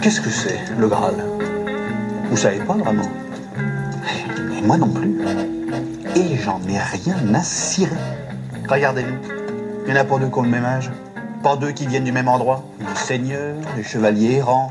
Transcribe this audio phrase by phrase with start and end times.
[0.00, 1.14] Qu'est-ce que c'est, le Graal?
[2.30, 3.02] Vous savez pas vraiment?
[4.56, 5.18] Et moi non plus.
[6.14, 7.90] Et j'en ai rien à cirer.
[8.68, 9.16] Regardez-nous.
[9.86, 10.90] Il y en a pas deux qui ont le même âge.
[11.42, 12.64] Pas deux qui viennent du même endroit.
[12.78, 14.70] Des seigneurs, des chevaliers errants,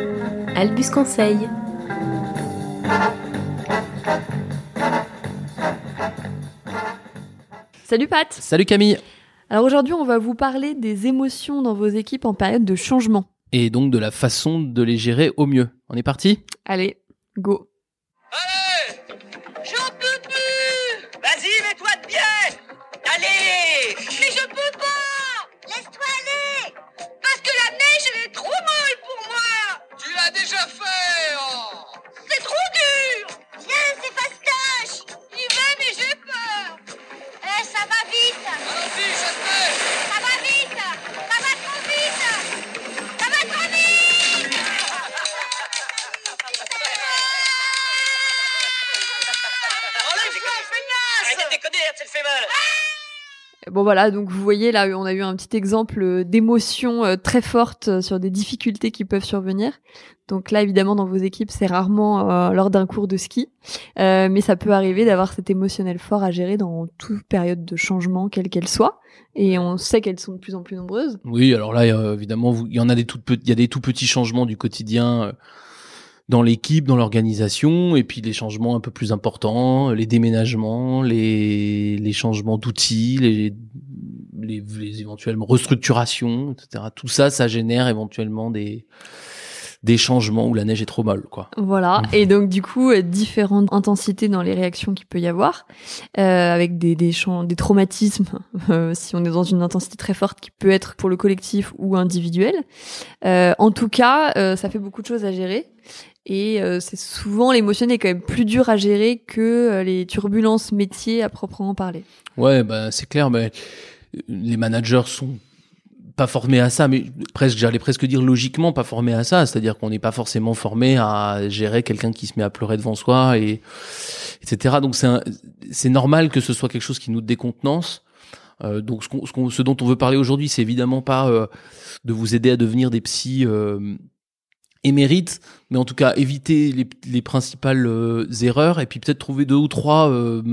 [0.55, 1.47] Albus Conseil.
[7.83, 8.31] Salut Pat.
[8.31, 8.97] Salut Camille.
[9.49, 13.25] Alors aujourd'hui on va vous parler des émotions dans vos équipes en période de changement.
[13.51, 15.69] Et donc de la façon de les gérer au mieux.
[15.89, 16.39] On est parti?
[16.65, 17.01] Allez,
[17.37, 17.69] go.
[18.31, 18.97] Allez
[19.65, 21.19] J'en peux plus.
[21.21, 22.21] Vas-y, mets-toi de bien
[23.13, 23.95] Allez.
[23.97, 25.67] Mais je peux pas.
[25.67, 26.73] Laisse-toi aller.
[26.97, 29.30] Parce que la neige, elle est trop molle pour moi
[30.51, 31.99] déjà fait oh.
[32.29, 33.27] C'est trop dur.
[33.59, 35.05] Viens, c'est fastoche.
[35.31, 36.77] J'y vais, mais j'ai peur
[37.43, 38.45] Eh, ça va vite.
[38.45, 39.90] Allons-y, ça se fait
[53.71, 57.15] Bon voilà, donc vous voyez là on a eu un petit exemple euh, d'émotions euh,
[57.15, 59.71] très fortes euh, sur des difficultés qui peuvent survenir.
[60.27, 63.49] Donc là évidemment dans vos équipes c'est rarement lors d'un cours de ski,
[63.97, 68.29] mais ça peut arriver d'avoir cet émotionnel fort à gérer dans toute période de changement
[68.29, 68.99] quelle qu'elle soit.
[69.35, 71.17] Et on sait qu'elles sont de plus en plus nombreuses.
[71.25, 73.67] Oui, alors là, évidemment, il y en a des tout petits, il y a des
[73.67, 75.33] tout petits changements du quotidien
[76.31, 81.97] dans l'équipe, dans l'organisation, et puis les changements un peu plus importants, les déménagements, les,
[81.97, 83.53] les changements d'outils, les,
[84.39, 86.85] les, les éventuelles restructurations, etc.
[86.95, 88.85] Tout ça, ça génère éventuellement des,
[89.83, 91.49] des changements où la neige est trop molle, quoi.
[91.57, 95.65] Voilà, et donc du coup, euh, différentes intensités dans les réactions qu'il peut y avoir,
[96.19, 97.11] euh, avec des, des,
[97.45, 98.25] des traumatismes,
[98.69, 101.73] euh, si on est dans une intensité très forte qui peut être pour le collectif
[101.77, 102.53] ou individuel.
[103.25, 105.67] Euh, en tout cas, euh, ça fait beaucoup de choses à gérer.
[106.27, 110.05] Et euh, c'est souvent l'émotionnel est quand même plus dur à gérer que euh, les
[110.05, 112.03] turbulences métiers à proprement parler.
[112.37, 113.31] Ouais, bah, c'est clair.
[113.31, 113.51] mais
[114.27, 115.39] les managers sont
[116.21, 119.47] pas formés à ça, mais presque, j'allais presque dire logiquement pas formés à ça.
[119.47, 122.93] C'est-à-dire qu'on n'est pas forcément formé à gérer quelqu'un qui se met à pleurer devant
[122.93, 123.59] soi et
[124.43, 124.75] etc.
[124.83, 125.07] Donc c'est
[125.71, 128.03] c'est normal que ce soit quelque chose qui nous décontenance.
[128.63, 131.47] Euh, donc ce, qu'on- ce, ce dont on veut parler aujourd'hui, c'est évidemment pas euh,
[132.05, 133.79] de vous aider à devenir des psys euh,
[134.83, 135.39] émérites,
[135.71, 139.55] mais en tout cas éviter les, les principales euh, erreurs et puis peut-être trouver deux
[139.55, 140.43] ou trois euh,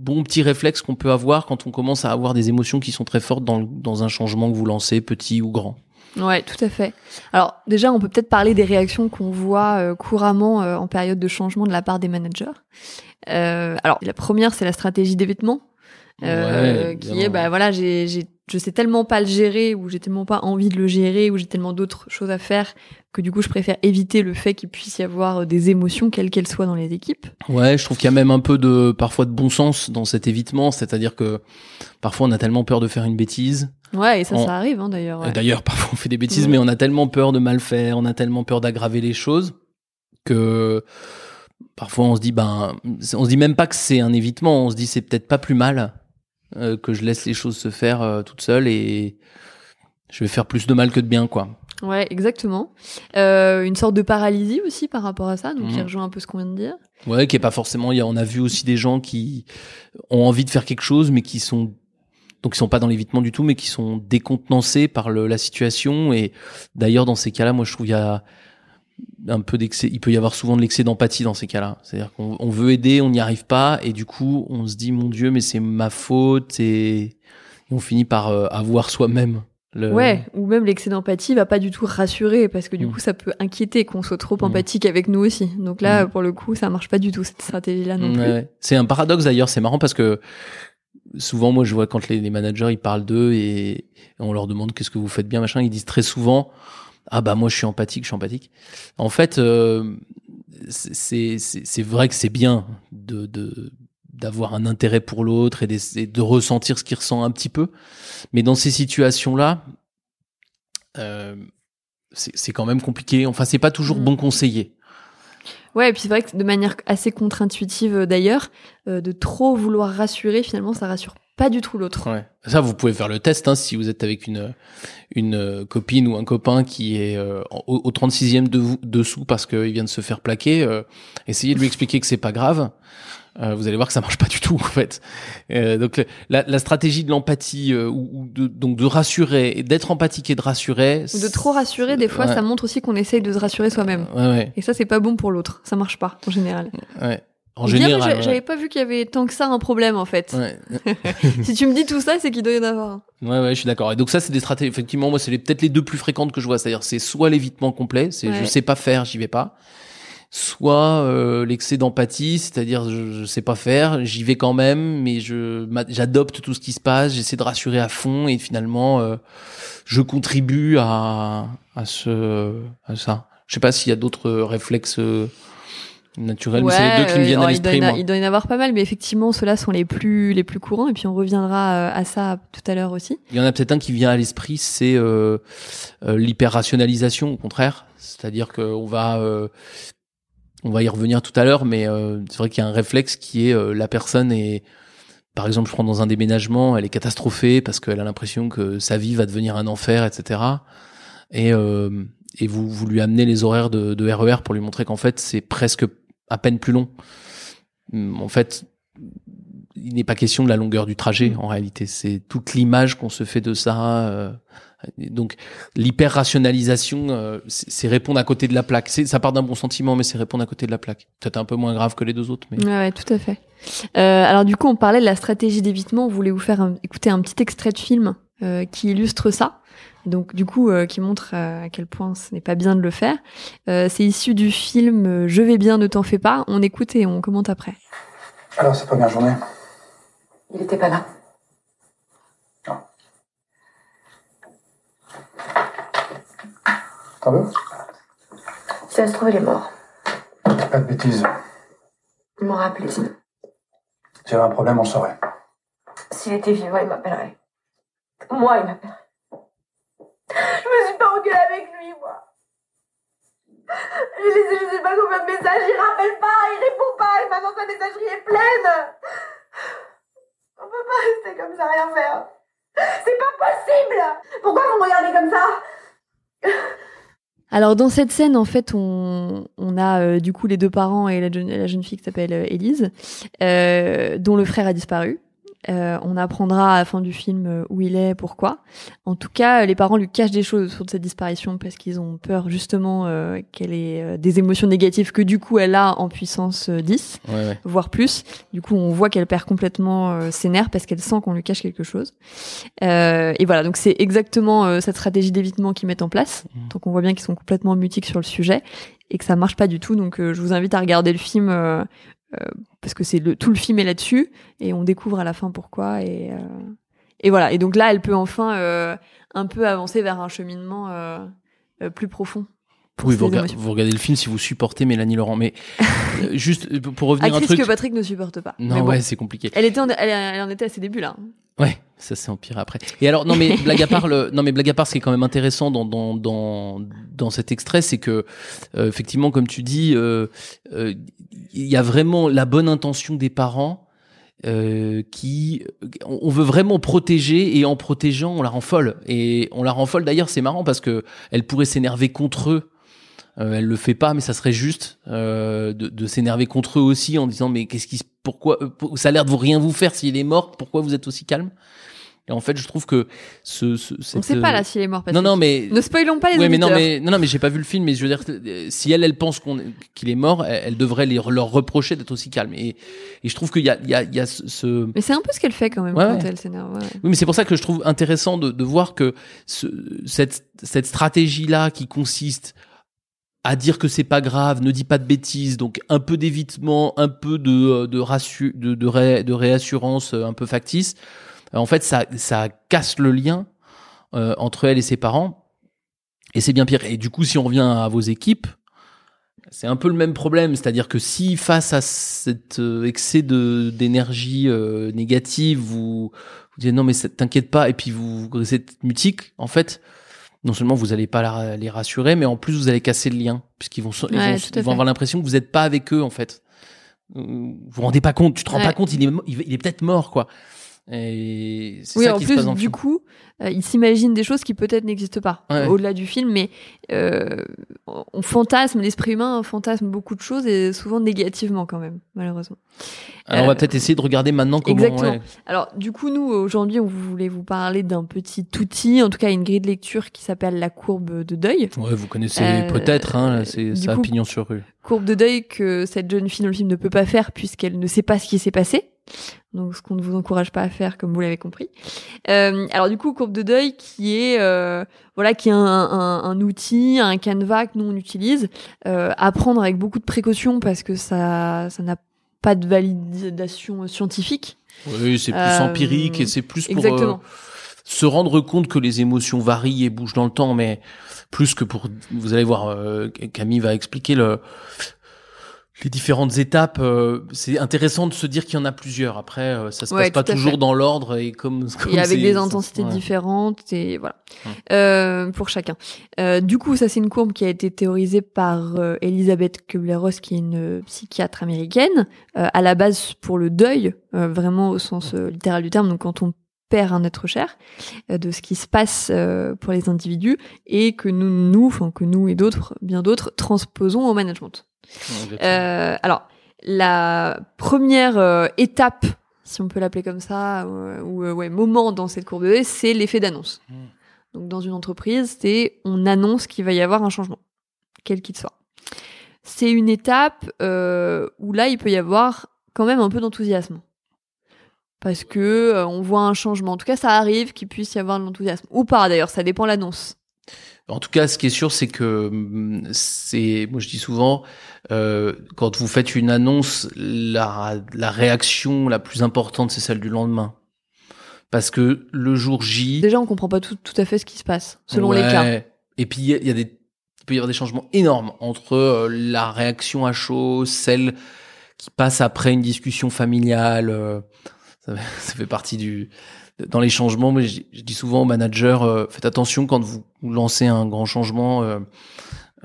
[0.00, 3.04] bons petits réflexes qu'on peut avoir quand on commence à avoir des émotions qui sont
[3.04, 5.76] très fortes dans, dans un changement que vous lancez, petit ou grand.
[6.16, 6.92] Ouais, tout à fait.
[7.32, 11.18] Alors déjà, on peut peut-être parler des réactions qu'on voit euh, couramment euh, en période
[11.18, 12.46] de changement de la part des managers.
[13.28, 15.60] Euh, alors la première, c'est la stratégie d'évitement,
[16.22, 20.00] Ouais, qui est bah voilà, j'ai, j'ai, je sais tellement pas le gérer ou j'ai
[20.00, 22.74] tellement pas envie de le gérer ou j'ai tellement d'autres choses à faire
[23.12, 26.10] que du coup, je préfère éviter le fait qu'il puisse y avoir euh, des émotions
[26.10, 27.26] quelles qu'elles soient dans les équipes.
[27.48, 30.04] Ouais, je trouve qu'il y a même un peu de parfois de bon sens dans
[30.04, 31.40] cet évitement, c'est-à-dire que
[32.00, 33.72] parfois on a tellement peur de faire une bêtise.
[33.94, 35.20] Ouais, et ça, ça arrive hein, d'ailleurs.
[35.20, 35.32] Ouais.
[35.32, 36.50] D'ailleurs, parfois on fait des bêtises, Ouais.
[36.52, 39.54] mais on a tellement peur de mal faire, on a tellement peur d'aggraver les choses
[40.24, 40.84] que
[41.76, 42.76] parfois on se dit ben,
[43.14, 45.38] on se dit même pas que c'est un évitement, on se dit c'est peut-être pas
[45.38, 45.94] plus mal
[46.56, 49.16] euh, que je laisse les choses se faire euh, toutes seules et
[50.10, 51.48] je vais faire plus de mal que de bien quoi.
[51.82, 52.72] Ouais, exactement.
[53.16, 55.82] Euh, une sorte de paralysie aussi par rapport à ça, donc qui Mhm.
[55.84, 56.74] rejoint un peu ce qu'on vient de dire.
[57.06, 57.90] Ouais, qui est pas forcément.
[57.92, 59.46] il y a- On a vu aussi des gens qui
[60.10, 61.72] ont envie de faire quelque chose, mais qui sont
[62.42, 65.36] donc ils sont pas dans l'évitement du tout, mais qui sont décontenancés par le, la
[65.36, 66.12] situation.
[66.14, 66.32] Et
[66.74, 68.24] d'ailleurs, dans ces cas-là, moi, je trouve il y a
[69.28, 69.88] un peu d'excès.
[69.92, 71.78] Il peut y avoir souvent de l'excès d'empathie dans ces cas-là.
[71.82, 74.92] C'est-à-dire qu'on on veut aider, on n'y arrive pas, et du coup, on se dit
[74.92, 77.16] mon Dieu, mais c'est ma faute, et, et
[77.70, 79.42] on finit par euh, avoir soi-même.
[79.72, 79.92] Le...
[79.92, 82.90] Ouais, ou même l'excès d'empathie va pas du tout rassurer parce que du Mm.
[82.92, 84.44] coup ça peut inquiéter qu'on soit trop Mm.
[84.46, 85.46] empathique avec nous aussi.
[85.60, 86.10] Donc là, Mm.
[86.10, 88.20] pour le coup, ça marche pas du tout cette stratégie-là non plus.
[88.20, 88.48] Ouais.
[88.58, 90.18] C'est un paradoxe d'ailleurs, c'est marrant parce que
[91.18, 93.84] souvent moi je vois quand les, les managers ils parlent d'eux et
[94.18, 96.50] on leur demande qu'est-ce que vous faites bien machin, ils disent très souvent
[97.06, 98.50] ah bah moi je suis empathique, je suis empathique.
[98.98, 99.96] En fait, euh,
[100.68, 103.26] c'est vrai que c'est bien de
[104.20, 107.68] d'avoir un intérêt pour l'autre et, de ressentir ce qu'il ressent un petit peu,
[108.32, 109.64] mais dans ces situations-là,
[110.98, 111.36] euh,
[112.12, 113.26] c'est quand même compliqué.
[113.26, 114.04] Enfin, c'est pas toujours Mhm.
[114.04, 114.76] bon conseiller.
[115.74, 118.50] Ouais, et puis c'est vrai que de manière assez contre-intuitive euh, d'ailleurs,
[118.88, 122.08] euh, de trop vouloir rassurer, finalement, ça rassure pas du tout l'autre.
[122.12, 122.24] Ouais.
[122.46, 124.54] Ça, vous pouvez faire le test hein, si vous êtes avec une
[125.16, 129.24] une euh, copine ou un copain qui est euh, au, au 36e de vous, dessous
[129.24, 130.62] parce qu'il vient de se faire plaquer.
[130.62, 130.82] euh,
[131.26, 132.70] essayez de lui expliquer que c'est pas grave.
[133.40, 135.00] Euh, vous allez voir que ça marche pas du tout en fait.
[135.52, 139.90] Euh, donc la, la stratégie de l'empathie euh, ou, de, donc de rassurer, et d'être
[139.92, 141.04] empathique et de rassurer.
[141.14, 142.34] Ou de trop rassurer, des fois, Ouais.
[142.34, 144.06] ça montre aussi qu'on essaye de se rassurer soi-même.
[144.14, 145.60] Ouais, ouais, Et ça, c'est pas bon pour l'autre.
[145.64, 146.70] Ça marche pas, en général.
[147.00, 147.22] ouais.
[147.56, 148.16] En Bien, général.
[148.16, 148.22] ouais.
[148.22, 150.34] J'avais pas vu qu'il y avait tant que ça un problème, en fait.
[150.34, 150.58] Ouais.
[151.42, 153.02] si tu me dis tout ça, c'est qu'il doit y en avoir un.
[153.22, 153.92] Ouais, ouais, je suis d'accord.
[153.92, 154.70] Et donc ça, c'est des stratégies.
[154.70, 156.58] Effectivement, moi, c'est peut-être les deux plus fréquentes que je vois.
[156.58, 158.46] C'est-à-dire, c'est soit l'évitement complet, c'est je Ouais.
[158.46, 159.56] sais pas faire, j'y vais pas.
[160.32, 165.18] Soit euh, l'excès d'empathie, c'est-à-dire je, je sais pas faire, j'y vais quand même, mais
[165.18, 169.16] je j'adopte tout ce qui se passe, j'essaie de rassurer à fond et finalement euh,
[169.86, 172.52] je contribue à à ce
[172.86, 173.26] à ça.
[173.48, 175.26] Je sais pas s'il y a d'autres réflexes euh,
[176.16, 178.00] naturels, mais c'est les deux qui me euh, viennent à il l'esprit.
[178.00, 180.60] Il doit y en avoir pas mal, mais effectivement, ceux-là sont les plus, les plus
[180.60, 180.88] courants.
[180.88, 183.18] Et puis, on reviendra euh, à ça tout à l'heure aussi.
[183.30, 185.38] Il y en a peut-être un qui vient à l'esprit, c'est euh,
[186.04, 187.86] euh, l'hyper-rationalisation, au contraire.
[187.96, 189.48] C'est-à-dire qu'on va, euh,
[190.64, 192.72] on va y revenir tout à l'heure, mais euh, c'est vrai qu'il y a un
[192.72, 194.62] réflexe qui est euh, la personne est,
[195.34, 198.78] par exemple, je prends dans un déménagement, elle est catastrophée parce qu'elle a l'impression que
[198.78, 200.40] sa vie va devenir un enfer, etc.
[201.30, 202.04] Et, euh,
[202.38, 205.18] et vous, vous lui amenez les horaires de, de RER pour lui montrer qu'en fait,
[205.18, 205.86] c'est presque
[206.30, 206.88] à peine plus long.
[207.92, 208.64] En fait,
[209.76, 211.86] il n'est pas question de la longueur du trajet en réalité.
[211.86, 214.08] C'est toute l'image qu'on se fait de ça.
[214.08, 214.32] euh,
[214.98, 215.34] donc
[215.76, 218.88] l'hyper-rationalisation, euh, c'est répondre à côté de la plaque.
[218.88, 221.06] Ça part d'un bon sentiment, mais c'est répondre à côté de la plaque.
[221.20, 222.46] Peut-être un peu moins grave que les deux autres.
[222.50, 222.64] Mais...
[222.64, 223.38] Ouais, ouais, tout à fait.
[223.96, 226.06] Euh, alors du coup, on parlait de la stratégie d'évitement.
[226.06, 228.14] On voulait vous faire un- écouter un petit extrait de film
[228.72, 229.59] qui illustre ça.
[230.06, 232.80] Donc du coup, euh, qui montre euh, à quel point ce n'est pas bien de
[232.80, 233.16] le faire.
[233.68, 236.44] Euh, c'est issu du film Je vais bien, ne t'en fais pas.
[236.48, 237.74] On écoute et on commente après.
[238.58, 239.34] Alors, c'est première journée
[240.54, 241.04] Il était pas là.
[247.20, 247.46] T'en veux
[248.88, 249.70] Si ça se trouve, il est mort.
[250.42, 251.22] Pas de bêtises.
[252.40, 253.10] Il m'aura appelé sinon.
[254.24, 255.18] S'il y avait un problème, on le saurait.
[256.12, 257.36] S'il était vivant, il m'appellerait.
[258.30, 258.96] Moi, il m'appellerait.
[261.28, 262.24] Avec lui, moi.
[263.68, 267.66] Je sais pas combien de messages, il rappelle pas, il répond pas, et maintenant sa
[267.66, 268.70] messagerie est pleine.
[270.58, 272.26] On peut pas rester comme ça, rien faire.
[273.04, 274.02] C'est pas possible
[274.42, 276.50] Pourquoi vous me regardez comme ça?
[277.50, 279.44] Alors dans cette scène, en fait, on,
[279.76, 282.90] a euh, du coup les deux parents et la jeune, fille qui s'appelle euh, Élise,
[283.42, 285.20] euh, dont le frère a disparu.
[285.68, 288.60] Euh, on apprendra à la fin du film euh, où il est, pourquoi.
[289.04, 292.16] En tout cas, les parents lui cachent des choses sur cette disparition parce qu'ils ont
[292.16, 296.08] peur justement euh, qu'elle ait euh, des émotions négatives que du coup elle a en
[296.08, 297.58] puissance euh, 10 Ouais, ouais.
[297.64, 298.24] voire plus.
[298.54, 301.42] Du coup, on voit qu'elle perd complètement euh, ses nerfs parce qu'elle sent qu'on lui
[301.42, 302.14] cache quelque chose.
[302.82, 306.44] Euh, et voilà, donc c'est exactement euh, cette stratégie d'évitement qu'ils mettent en place.
[306.54, 306.68] Mhm.
[306.68, 308.62] Donc on voit bien qu'ils sont complètement mutiques sur le sujet
[309.10, 309.94] et que ça marche pas du tout.
[309.96, 311.84] Donc euh, je vous invite à regarder le film euh, euh,
[312.80, 315.50] parce que c'est le tout le film est là-dessus et on découvre à la fin
[315.50, 316.36] pourquoi et euh,
[317.22, 317.52] et voilà.
[317.52, 318.96] Et donc là, elle peut enfin euh,
[319.34, 321.18] un peu avancer vers un cheminement euh,
[321.82, 322.46] euh, plus profond.
[323.04, 323.58] Oui, vous, rega- émotions.
[323.58, 325.36] vous regardez le film si vous supportez Mélanie Laurent.
[325.36, 325.52] Mais
[326.22, 327.58] euh, juste euh, pour revenir à un truc.
[327.60, 328.54] que Patrick ne supporte pas.
[328.58, 328.86] Non, Mais bon.
[328.88, 329.50] ouais, c'est compliqué.
[329.54, 331.16] Elle était, en, elle, elle en était à ses débuts là.
[331.60, 332.78] Ouais, ça s'est empiré après.
[333.00, 334.98] Et alors, non mais blague à part, le, non mais blague à part, ce qui
[334.98, 336.80] est quand même intéressant dans dans dans
[337.14, 338.24] dans cet extrait, c'est que
[338.76, 340.26] euh, effectivement, comme tu dis, euh,
[340.72, 340.94] euh,
[341.52, 343.86] il y a vraiment la bonne intention des parents.
[344.46, 345.64] euh, qui
[346.06, 349.70] on on veut vraiment protéger et en protégeant on la rend folle et on la
[349.72, 352.70] rend folle d'ailleurs c'est marrant parce que elle pourrait s'énerver contre eux
[353.40, 356.82] euh, elle le fait pas mais ça serait juste euh, de, de s'énerver contre eux
[356.82, 359.72] aussi en disant mais qu'est-ce qui pourquoi euh, ça a l'air de vous rien vous
[359.72, 361.50] faire s'il est mort pourquoi vous êtes aussi calme?
[362.28, 363.08] Et en fait je trouve que
[363.42, 365.02] ce, ce On cette, sait pas euh, là s'il est mort.
[365.12, 367.40] non non mais Ne spoilons pas les ouais, mais non, mais non, non, mais j'ai
[367.40, 367.82] pas vu le film.
[367.82, 368.22] Mais je veux dire,
[368.70, 369.58] si elle, elle pense qu'on
[369.96, 372.52] qu'il est mort, elle, elle devrait les- leur reprocher d'être aussi calme.
[372.54, 372.76] Et,
[373.24, 375.14] et je trouve qu'il y a, il y a, il y a ce, Mais c'est
[375.14, 376.28] un peu ce qu'elle fait quand même Ouais, quand ouais.
[376.28, 376.78] elle s'énerve.
[376.78, 379.14] oui, mais c'est pour ça que je trouve intéressant de, de voir que
[379.46, 379.66] ce,
[380.06, 382.54] cette, cette stratégie-là qui consiste
[383.44, 386.92] à dire que c'est pas grave, ne dis pas de bêtises, donc un peu d'évitement,
[386.98, 390.94] un peu de euh, de, rassu- de, de, ré- de réassurance euh, un peu factice.
[391.54, 393.46] euh, En fait, ça, ça casse le lien
[394.14, 395.46] euh, entre elle et ses parents.
[396.34, 396.84] Et c'est bien pire.
[396.84, 398.46] Et du coup, si on revient à vos équipes,
[399.50, 404.48] c'est un peu le même problème, c'est-à-dire que si face à cet excès de d'énergie
[404.48, 409.32] euh, négative, vous vous dites non mais t'inquiète pas, et puis vous, vous êtes mutique,
[409.38, 409.80] en fait,
[410.44, 413.16] non seulement vous allez pas la- les rassurer, mais en plus vous allez casser le
[413.18, 416.02] lien, puisqu'ils vont, ils Ouais, vont, ils avoir l'impression que vous n'êtes pas avec eux
[416.02, 416.42] en fait.
[417.14, 418.64] Vous vous rendez pas compte, tu te rends Ouais.
[418.64, 420.28] pas compte, il est il est peut-être mort quoi.
[420.92, 422.72] Et Oui, ça en qui se passe plus, dans le du film.
[422.72, 423.00] coup,
[423.42, 425.66] euh, il s'imagine des choses qui peut-être n'existent pas Ouais.
[425.66, 426.50] au-delà du film, mais
[426.90, 427.44] euh,
[427.86, 432.56] on fantasme, l'esprit humain fantasme beaucoup de choses et souvent négativement quand même, malheureusement.
[433.26, 434.76] Alors on va euh, peut-être essayer de regarder maintenant comment.
[434.76, 435.10] Exactement.
[435.12, 435.20] ouais.
[435.46, 439.30] Alors, du coup, nous, aujourd'hui, on voulait vous parler d'un petit outil, en tout cas
[439.30, 441.68] une grille de lecture qui s'appelle la courbe de deuil.
[441.76, 444.62] Ouais, vous connaissez Euh, peut-être, hein, c'est ça, coup- pignon sur rue.
[444.82, 447.78] Courbe de deuil que cette jeune fille dans le film ne peut pas faire puisqu'elle
[447.78, 448.90] ne sait pas ce qui s'est passé.
[449.52, 451.68] Donc, ce qu'on ne vous encourage pas à faire, comme vous l'avez compris.
[452.28, 454.84] Euh, alors, du coup, courbe de deuil qui est, euh,
[455.16, 458.48] voilà, qui est un, un, un outil, un canevas que nous on utilise
[458.86, 461.96] euh, à prendre avec beaucoup de précautions parce que ça, ça n'a
[462.42, 464.56] pas de validation scientifique.
[464.86, 467.14] Oui, c'est plus Euh, empirique et c'est plus pour Exactement.
[467.14, 467.26] euh,
[467.84, 470.80] se rendre compte que les émotions varient et bougent dans le temps, mais
[471.32, 471.88] plus que pour.
[472.12, 474.38] Vous allez voir, euh, Camille va expliquer le
[475.84, 476.78] les différentes étapes.
[476.80, 479.16] euh, c'est intéressant de se dire qu'il y en a plusieurs.
[479.18, 480.56] Après, euh, ça se Ouais, passe pas toujours fait.
[480.58, 482.90] dans l'ordre et comme, comme et avec des intensités ouais.
[482.90, 484.16] différentes et voilà
[484.72, 485.76] euh, pour chacun.
[486.18, 490.20] Euh, du coup, ça c'est une courbe qui a été théorisée par euh, Elisabeth Kubler-Ross,
[490.20, 492.06] qui est une euh, psychiatre américaine,
[492.36, 496.00] euh, à la base pour le deuil, euh, vraiment au sens littéral du terme, donc
[496.00, 496.32] quand on
[496.68, 497.56] perd un être cher,
[498.12, 501.90] euh, de ce qui se passe euh, pour les individus et que nous, nous, enfin
[501.90, 504.66] que nous et d'autres, bien d'autres, transposons au management.
[505.42, 506.28] Euh, alors,
[506.62, 509.06] la première euh, étape,
[509.44, 512.92] si on peut l'appeler comme ça, ou euh, ouais, moment dans cette courbe de c'est
[512.92, 513.60] l'effet d'annonce.
[513.68, 513.74] Mm.
[514.34, 517.38] Donc, dans une entreprise, c'est on annonce qu'il va y avoir un changement,
[518.04, 518.52] quel qu'il soit.
[519.42, 523.80] C'est une étape où là, il peut y avoir quand même un peu d'enthousiasme.
[525.00, 526.72] Parce que euh, on voit un changement.
[526.72, 528.66] En tout cas, ça arrive qu'il puisse y avoir de l'enthousiasme.
[528.70, 530.16] Ou pas, d'ailleurs, ça dépend de l'annonce.
[530.90, 534.42] En tout cas, ce qui est sûr, c'est que hum, c'est, moi je dis souvent,
[534.90, 540.08] euh, quand vous faites une annonce, la, la réaction la plus importante, c'est celle du
[540.08, 540.54] lendemain.
[541.50, 544.38] Parce que le jour J, Déjà, on comprend pas tout, tout à fait ce qui
[544.38, 545.62] se passe, selon les cas.
[545.98, 546.78] Et puis il y, a- des,
[547.20, 551.14] il peut y avoir des changements énormes entre euh, la réaction à chaud, celle
[551.76, 553.90] qui passe après une discussion familiale.
[553.90, 554.20] euh,
[554.84, 556.10] ça, ça fait partie du
[556.68, 557.32] dans les changements.
[557.32, 561.62] Mais je, dis souvent aux managers, euh, faites attention quand vous lancez un grand changement.
[561.62, 561.80] euh,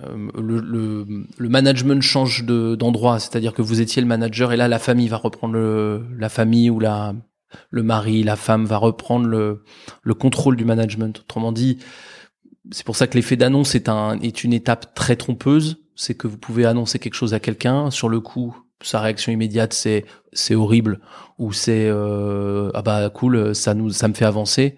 [0.04, 1.06] euh, le, le,
[1.38, 5.08] le management change de- d'endroit, c'est-à-dire que vous étiez le manager et là la famille
[5.08, 7.14] va reprendre le, la famille ou la
[7.70, 9.64] le mari, la femme va reprendre le,
[10.04, 11.20] le contrôle du management.
[11.22, 11.78] Autrement dit,
[12.72, 15.78] c'est pour ça que l'effet d'annonce est, un, est une étape très trompeuse.
[15.96, 17.92] C'est que vous pouvez annoncer quelque chose à quelqu'un.
[17.92, 21.00] Sur le coup, sa réaction immédiate, c'est c'est horrible
[21.40, 24.76] ou c'est euh, ah bah cool, ça nous ça me fait avancer.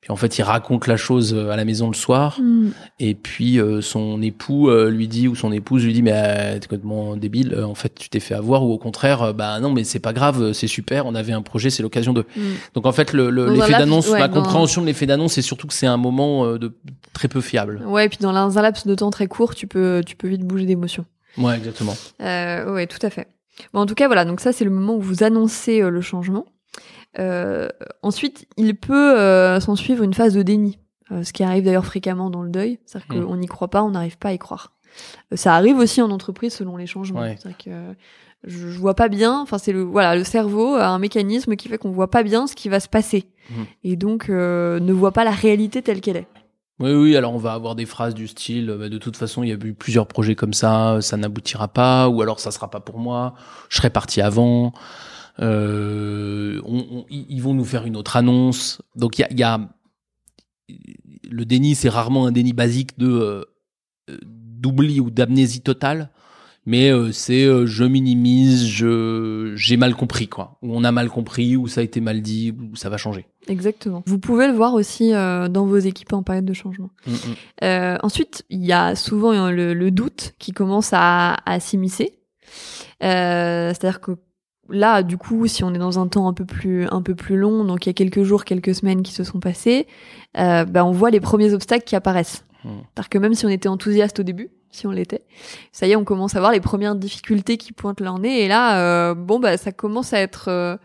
[0.00, 2.40] Puis en fait, il raconte la chose à la maison le soir.
[2.40, 2.68] Mm.
[3.00, 6.54] Et puis euh, son époux euh, lui dit ou son épouse lui dit mais euh,
[6.54, 7.52] t'es complètement débile.
[7.52, 9.98] euh, en fait, tu t'es fait avoir ou au contraire, euh, bah non mais c'est
[10.00, 11.04] pas grave, euh, c'est super.
[11.04, 12.22] On avait un projet, c'est l'occasion de.
[12.34, 12.40] Mm.
[12.74, 15.42] Donc en fait, le- le- l'effet d'annonce, ouais, ma dans- compréhension de l'effet d'annonce, c'est
[15.42, 16.72] surtout que c'est un moment euh, de
[17.12, 17.82] très peu fiable.
[17.86, 20.42] Ouais, et puis dans un laps de temps très court, tu peux, tu peux vite
[20.46, 21.04] bouger d'émotion.
[21.38, 21.94] Ouais, exactement.
[22.22, 23.28] Euh, ouais, tout à fait.
[23.72, 24.24] Bon, en tout cas, voilà.
[24.24, 26.46] Donc ça, c'est le moment où vous annoncez euh, le changement.
[27.18, 27.68] Euh,
[28.02, 30.78] ensuite, il peut euh, s'en suivre une phase de déni,
[31.12, 32.78] euh, ce qui arrive d'ailleurs fréquemment dans le deuil.
[32.86, 33.26] C'est-à-dire Mm.
[33.26, 34.72] qu'on n'y croit pas, on n'arrive pas à y croire.
[35.32, 37.20] Euh, ça arrive aussi en entreprise selon les changements.
[37.20, 37.36] Ouais.
[37.40, 37.94] C'est-à-dire que
[38.44, 39.40] je, je vois pas bien.
[39.40, 42.46] Enfin, c'est le voilà, le cerveau a un mécanisme qui fait qu'on voit pas bien
[42.46, 43.62] ce qui va se passer, Mm.
[43.84, 46.26] et donc euh, ne voit pas la réalité telle qu'elle est.
[46.80, 47.16] Oui, oui.
[47.16, 49.52] Alors on va avoir des phrases du style, euh, bah, de toute façon, il y
[49.52, 52.98] a eu plusieurs projets comme ça, ça n'aboutira pas, ou alors ça sera pas pour
[52.98, 53.34] moi.
[53.68, 54.72] Je serais parti avant.
[55.40, 56.60] Euh,
[57.10, 58.80] ils vont nous faire une autre annonce.
[58.96, 59.60] Donc il y a,
[61.30, 63.44] le déni, c'est rarement un déni basique de euh,
[64.24, 66.10] d'oubli ou d'amnésie totale,
[66.66, 71.08] mais euh, c'est euh, je minimise, je j'ai mal compris quoi, ou on a mal
[71.08, 73.26] compris, ou ça a été mal dit, ou ça va changer.
[73.48, 74.02] Exactement.
[74.06, 76.90] Vous pouvez le voir aussi euh, dans vos équipes en période de changement.
[77.06, 77.98] Mm, mm.
[78.02, 82.18] Ensuite, il y a souvent euh, le, le doute qui commence à, à s'immiscer.
[83.00, 84.12] C'est-à-dire que
[84.68, 87.38] là, du coup, si on est dans un temps un peu plus un peu plus
[87.38, 89.86] long, donc il y a quelques jours, quelques semaines qui se sont passées,
[90.34, 92.44] bah, on voit les premiers obstacles qui apparaissent.
[92.64, 92.80] Hmm.
[92.94, 95.22] C'est-à-dire que même si on était enthousiaste au début, si on l'était,
[95.72, 98.44] ça y est, on commence à voir les premières difficultés qui pointent leur nez.
[98.44, 100.76] Et là, euh, bon, bah, ça commence à être euh,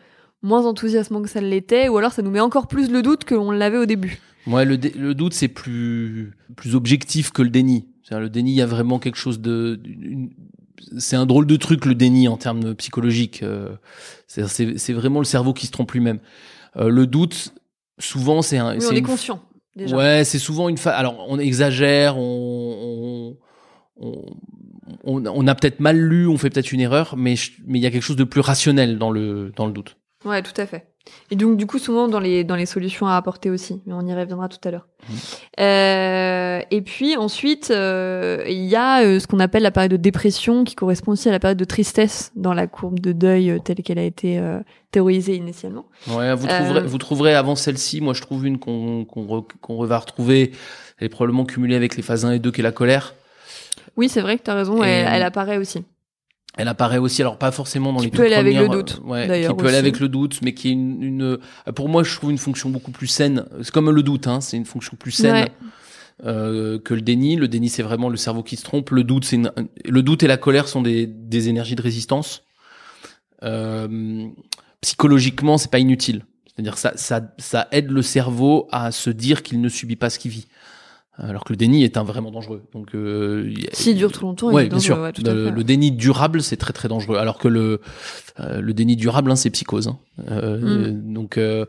[0.42, 3.36] moins enthousiasmant que ça l'était, ou alors ça nous met encore plus le doute que
[3.36, 4.20] l'on l'avait au début.
[4.48, 7.88] Ouais, le, doute c'est plus plus objectif que le déni.
[8.12, 9.80] Le déni, il y a vraiment quelque chose de,
[11.00, 13.42] c'est un drôle de truc le déni en termes psychologiques.
[13.42, 13.70] euh,
[14.28, 16.20] c'est vraiment le cerveau qui se trompe lui-même.
[16.76, 17.56] Le doute,
[17.98, 18.76] souvent c'est un.
[18.76, 19.42] Oui, c'est on est une- conscient
[19.76, 19.96] déjà.
[19.96, 20.92] Ouais, c'est souvent une fa...
[20.96, 22.22] Alors, on exagère, on,
[23.32, 23.38] on,
[23.98, 24.24] on,
[25.04, 27.82] on- on a peut-être mal lu, on fait peut-être une erreur, mais je- mais il
[27.82, 29.98] y a quelque chose de plus rationnel dans le dans le doute.
[30.26, 30.88] Ouais, tout à fait.
[31.30, 34.02] Et donc, du coup, souvent dans les, dans les solutions à apporter aussi, mais on
[34.08, 34.88] y reviendra tout à l'heure.
[35.60, 39.98] Euh, et puis ensuite, euh, il y a euh, ce qu'on appelle la période de
[39.98, 43.60] dépression, qui correspond aussi à la période de tristesse dans la courbe de deuil euh,
[43.60, 44.60] telle qu'elle a été euh,
[44.92, 45.86] théorisée initialement.
[46.10, 49.84] Ouais, vous trouverez, vous trouverez avant celle-ci, moi je trouve une qu'on qu'on re- qu'on
[49.86, 50.52] va retrouver,
[50.98, 53.14] elle est probablement cumulée avec les phases 1 et 2 qui est la colère.
[53.98, 55.84] Oui, c'est vrai que tu as raison, elle, elle apparaît aussi.
[56.58, 58.84] Elle apparaît aussi, alors pas forcément dans Qui les peut toutes aller avec le premières,
[58.84, 61.72] doute, euh, ouais, qui peut aller avec le doute, mais qui est une, une euh,
[61.74, 63.46] pour moi je trouve une fonction beaucoup plus saine.
[63.62, 65.34] C'est comme le doute, hein, c'est une fonction plus saine.
[65.34, 65.52] Ouais.
[66.24, 67.36] euh, que le déni.
[67.36, 68.92] Le déni, c'est vraiment le cerveau qui se trompe.
[68.92, 69.40] Le doute, c'est
[69.86, 72.44] le doute et la colère sont des, des énergies de résistance.
[73.44, 74.28] Euh,
[74.82, 76.26] psychologiquement, c'est pas inutile.
[76.48, 80.20] C'est-à-dire ça, ça, ça aide le cerveau à se dire qu'il ne subit pas ce
[80.20, 80.48] qu'il vit.
[81.18, 82.64] Alors que le déni est un vraiment dangereux.
[82.74, 85.00] Donc, euh, S'il dure trop longtemps, il Ouais, est bien sûr.
[85.00, 87.18] ouais, le déni durable, c'est très très dangereux.
[87.18, 87.80] Alors que le
[88.42, 89.88] euh, le déni durable, hein, c'est psychose.
[89.88, 89.98] hein.
[90.30, 90.64] Euh, Mm.
[90.66, 91.66] euh, Donc, euh,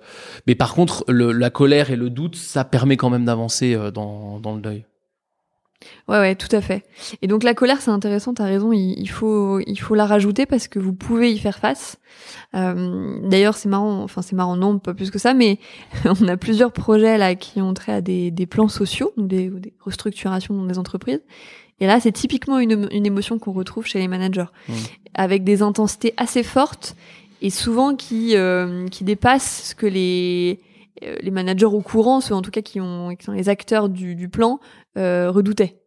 [0.49, 3.93] mais par contre, le, la colère et le doute, ça permet quand même d'avancer euh,
[3.93, 4.85] dans dans le deuil.
[6.09, 6.85] Ouais, ouais, tout à fait.
[7.23, 10.47] Et donc la colère, c'est intéressant, t'as raison, il, il faut, il faut la rajouter
[10.47, 11.99] parce que vous pouvez y faire face.
[12.55, 15.59] Euh, D'ailleurs, c'est marrant, enfin c'est marrant, non, pas plus que ça, mais
[16.05, 19.53] on a plusieurs projets là qui ont trait à des, des plans sociaux, ou des,
[19.81, 21.21] restructurations dans des entreprises.
[21.81, 24.73] Et là, c'est typiquement une, une émotion qu'on retrouve chez les managers, Mmh.
[25.15, 26.97] avec des intensités assez fortes
[27.43, 30.59] et souvent qui, euh, qui dépassent ce que les,
[31.03, 34.15] les managers au courant, ceux en tout cas qui, ont, qui sont les acteurs du,
[34.15, 34.61] du plan,
[34.99, 35.81] euh, redoutaient.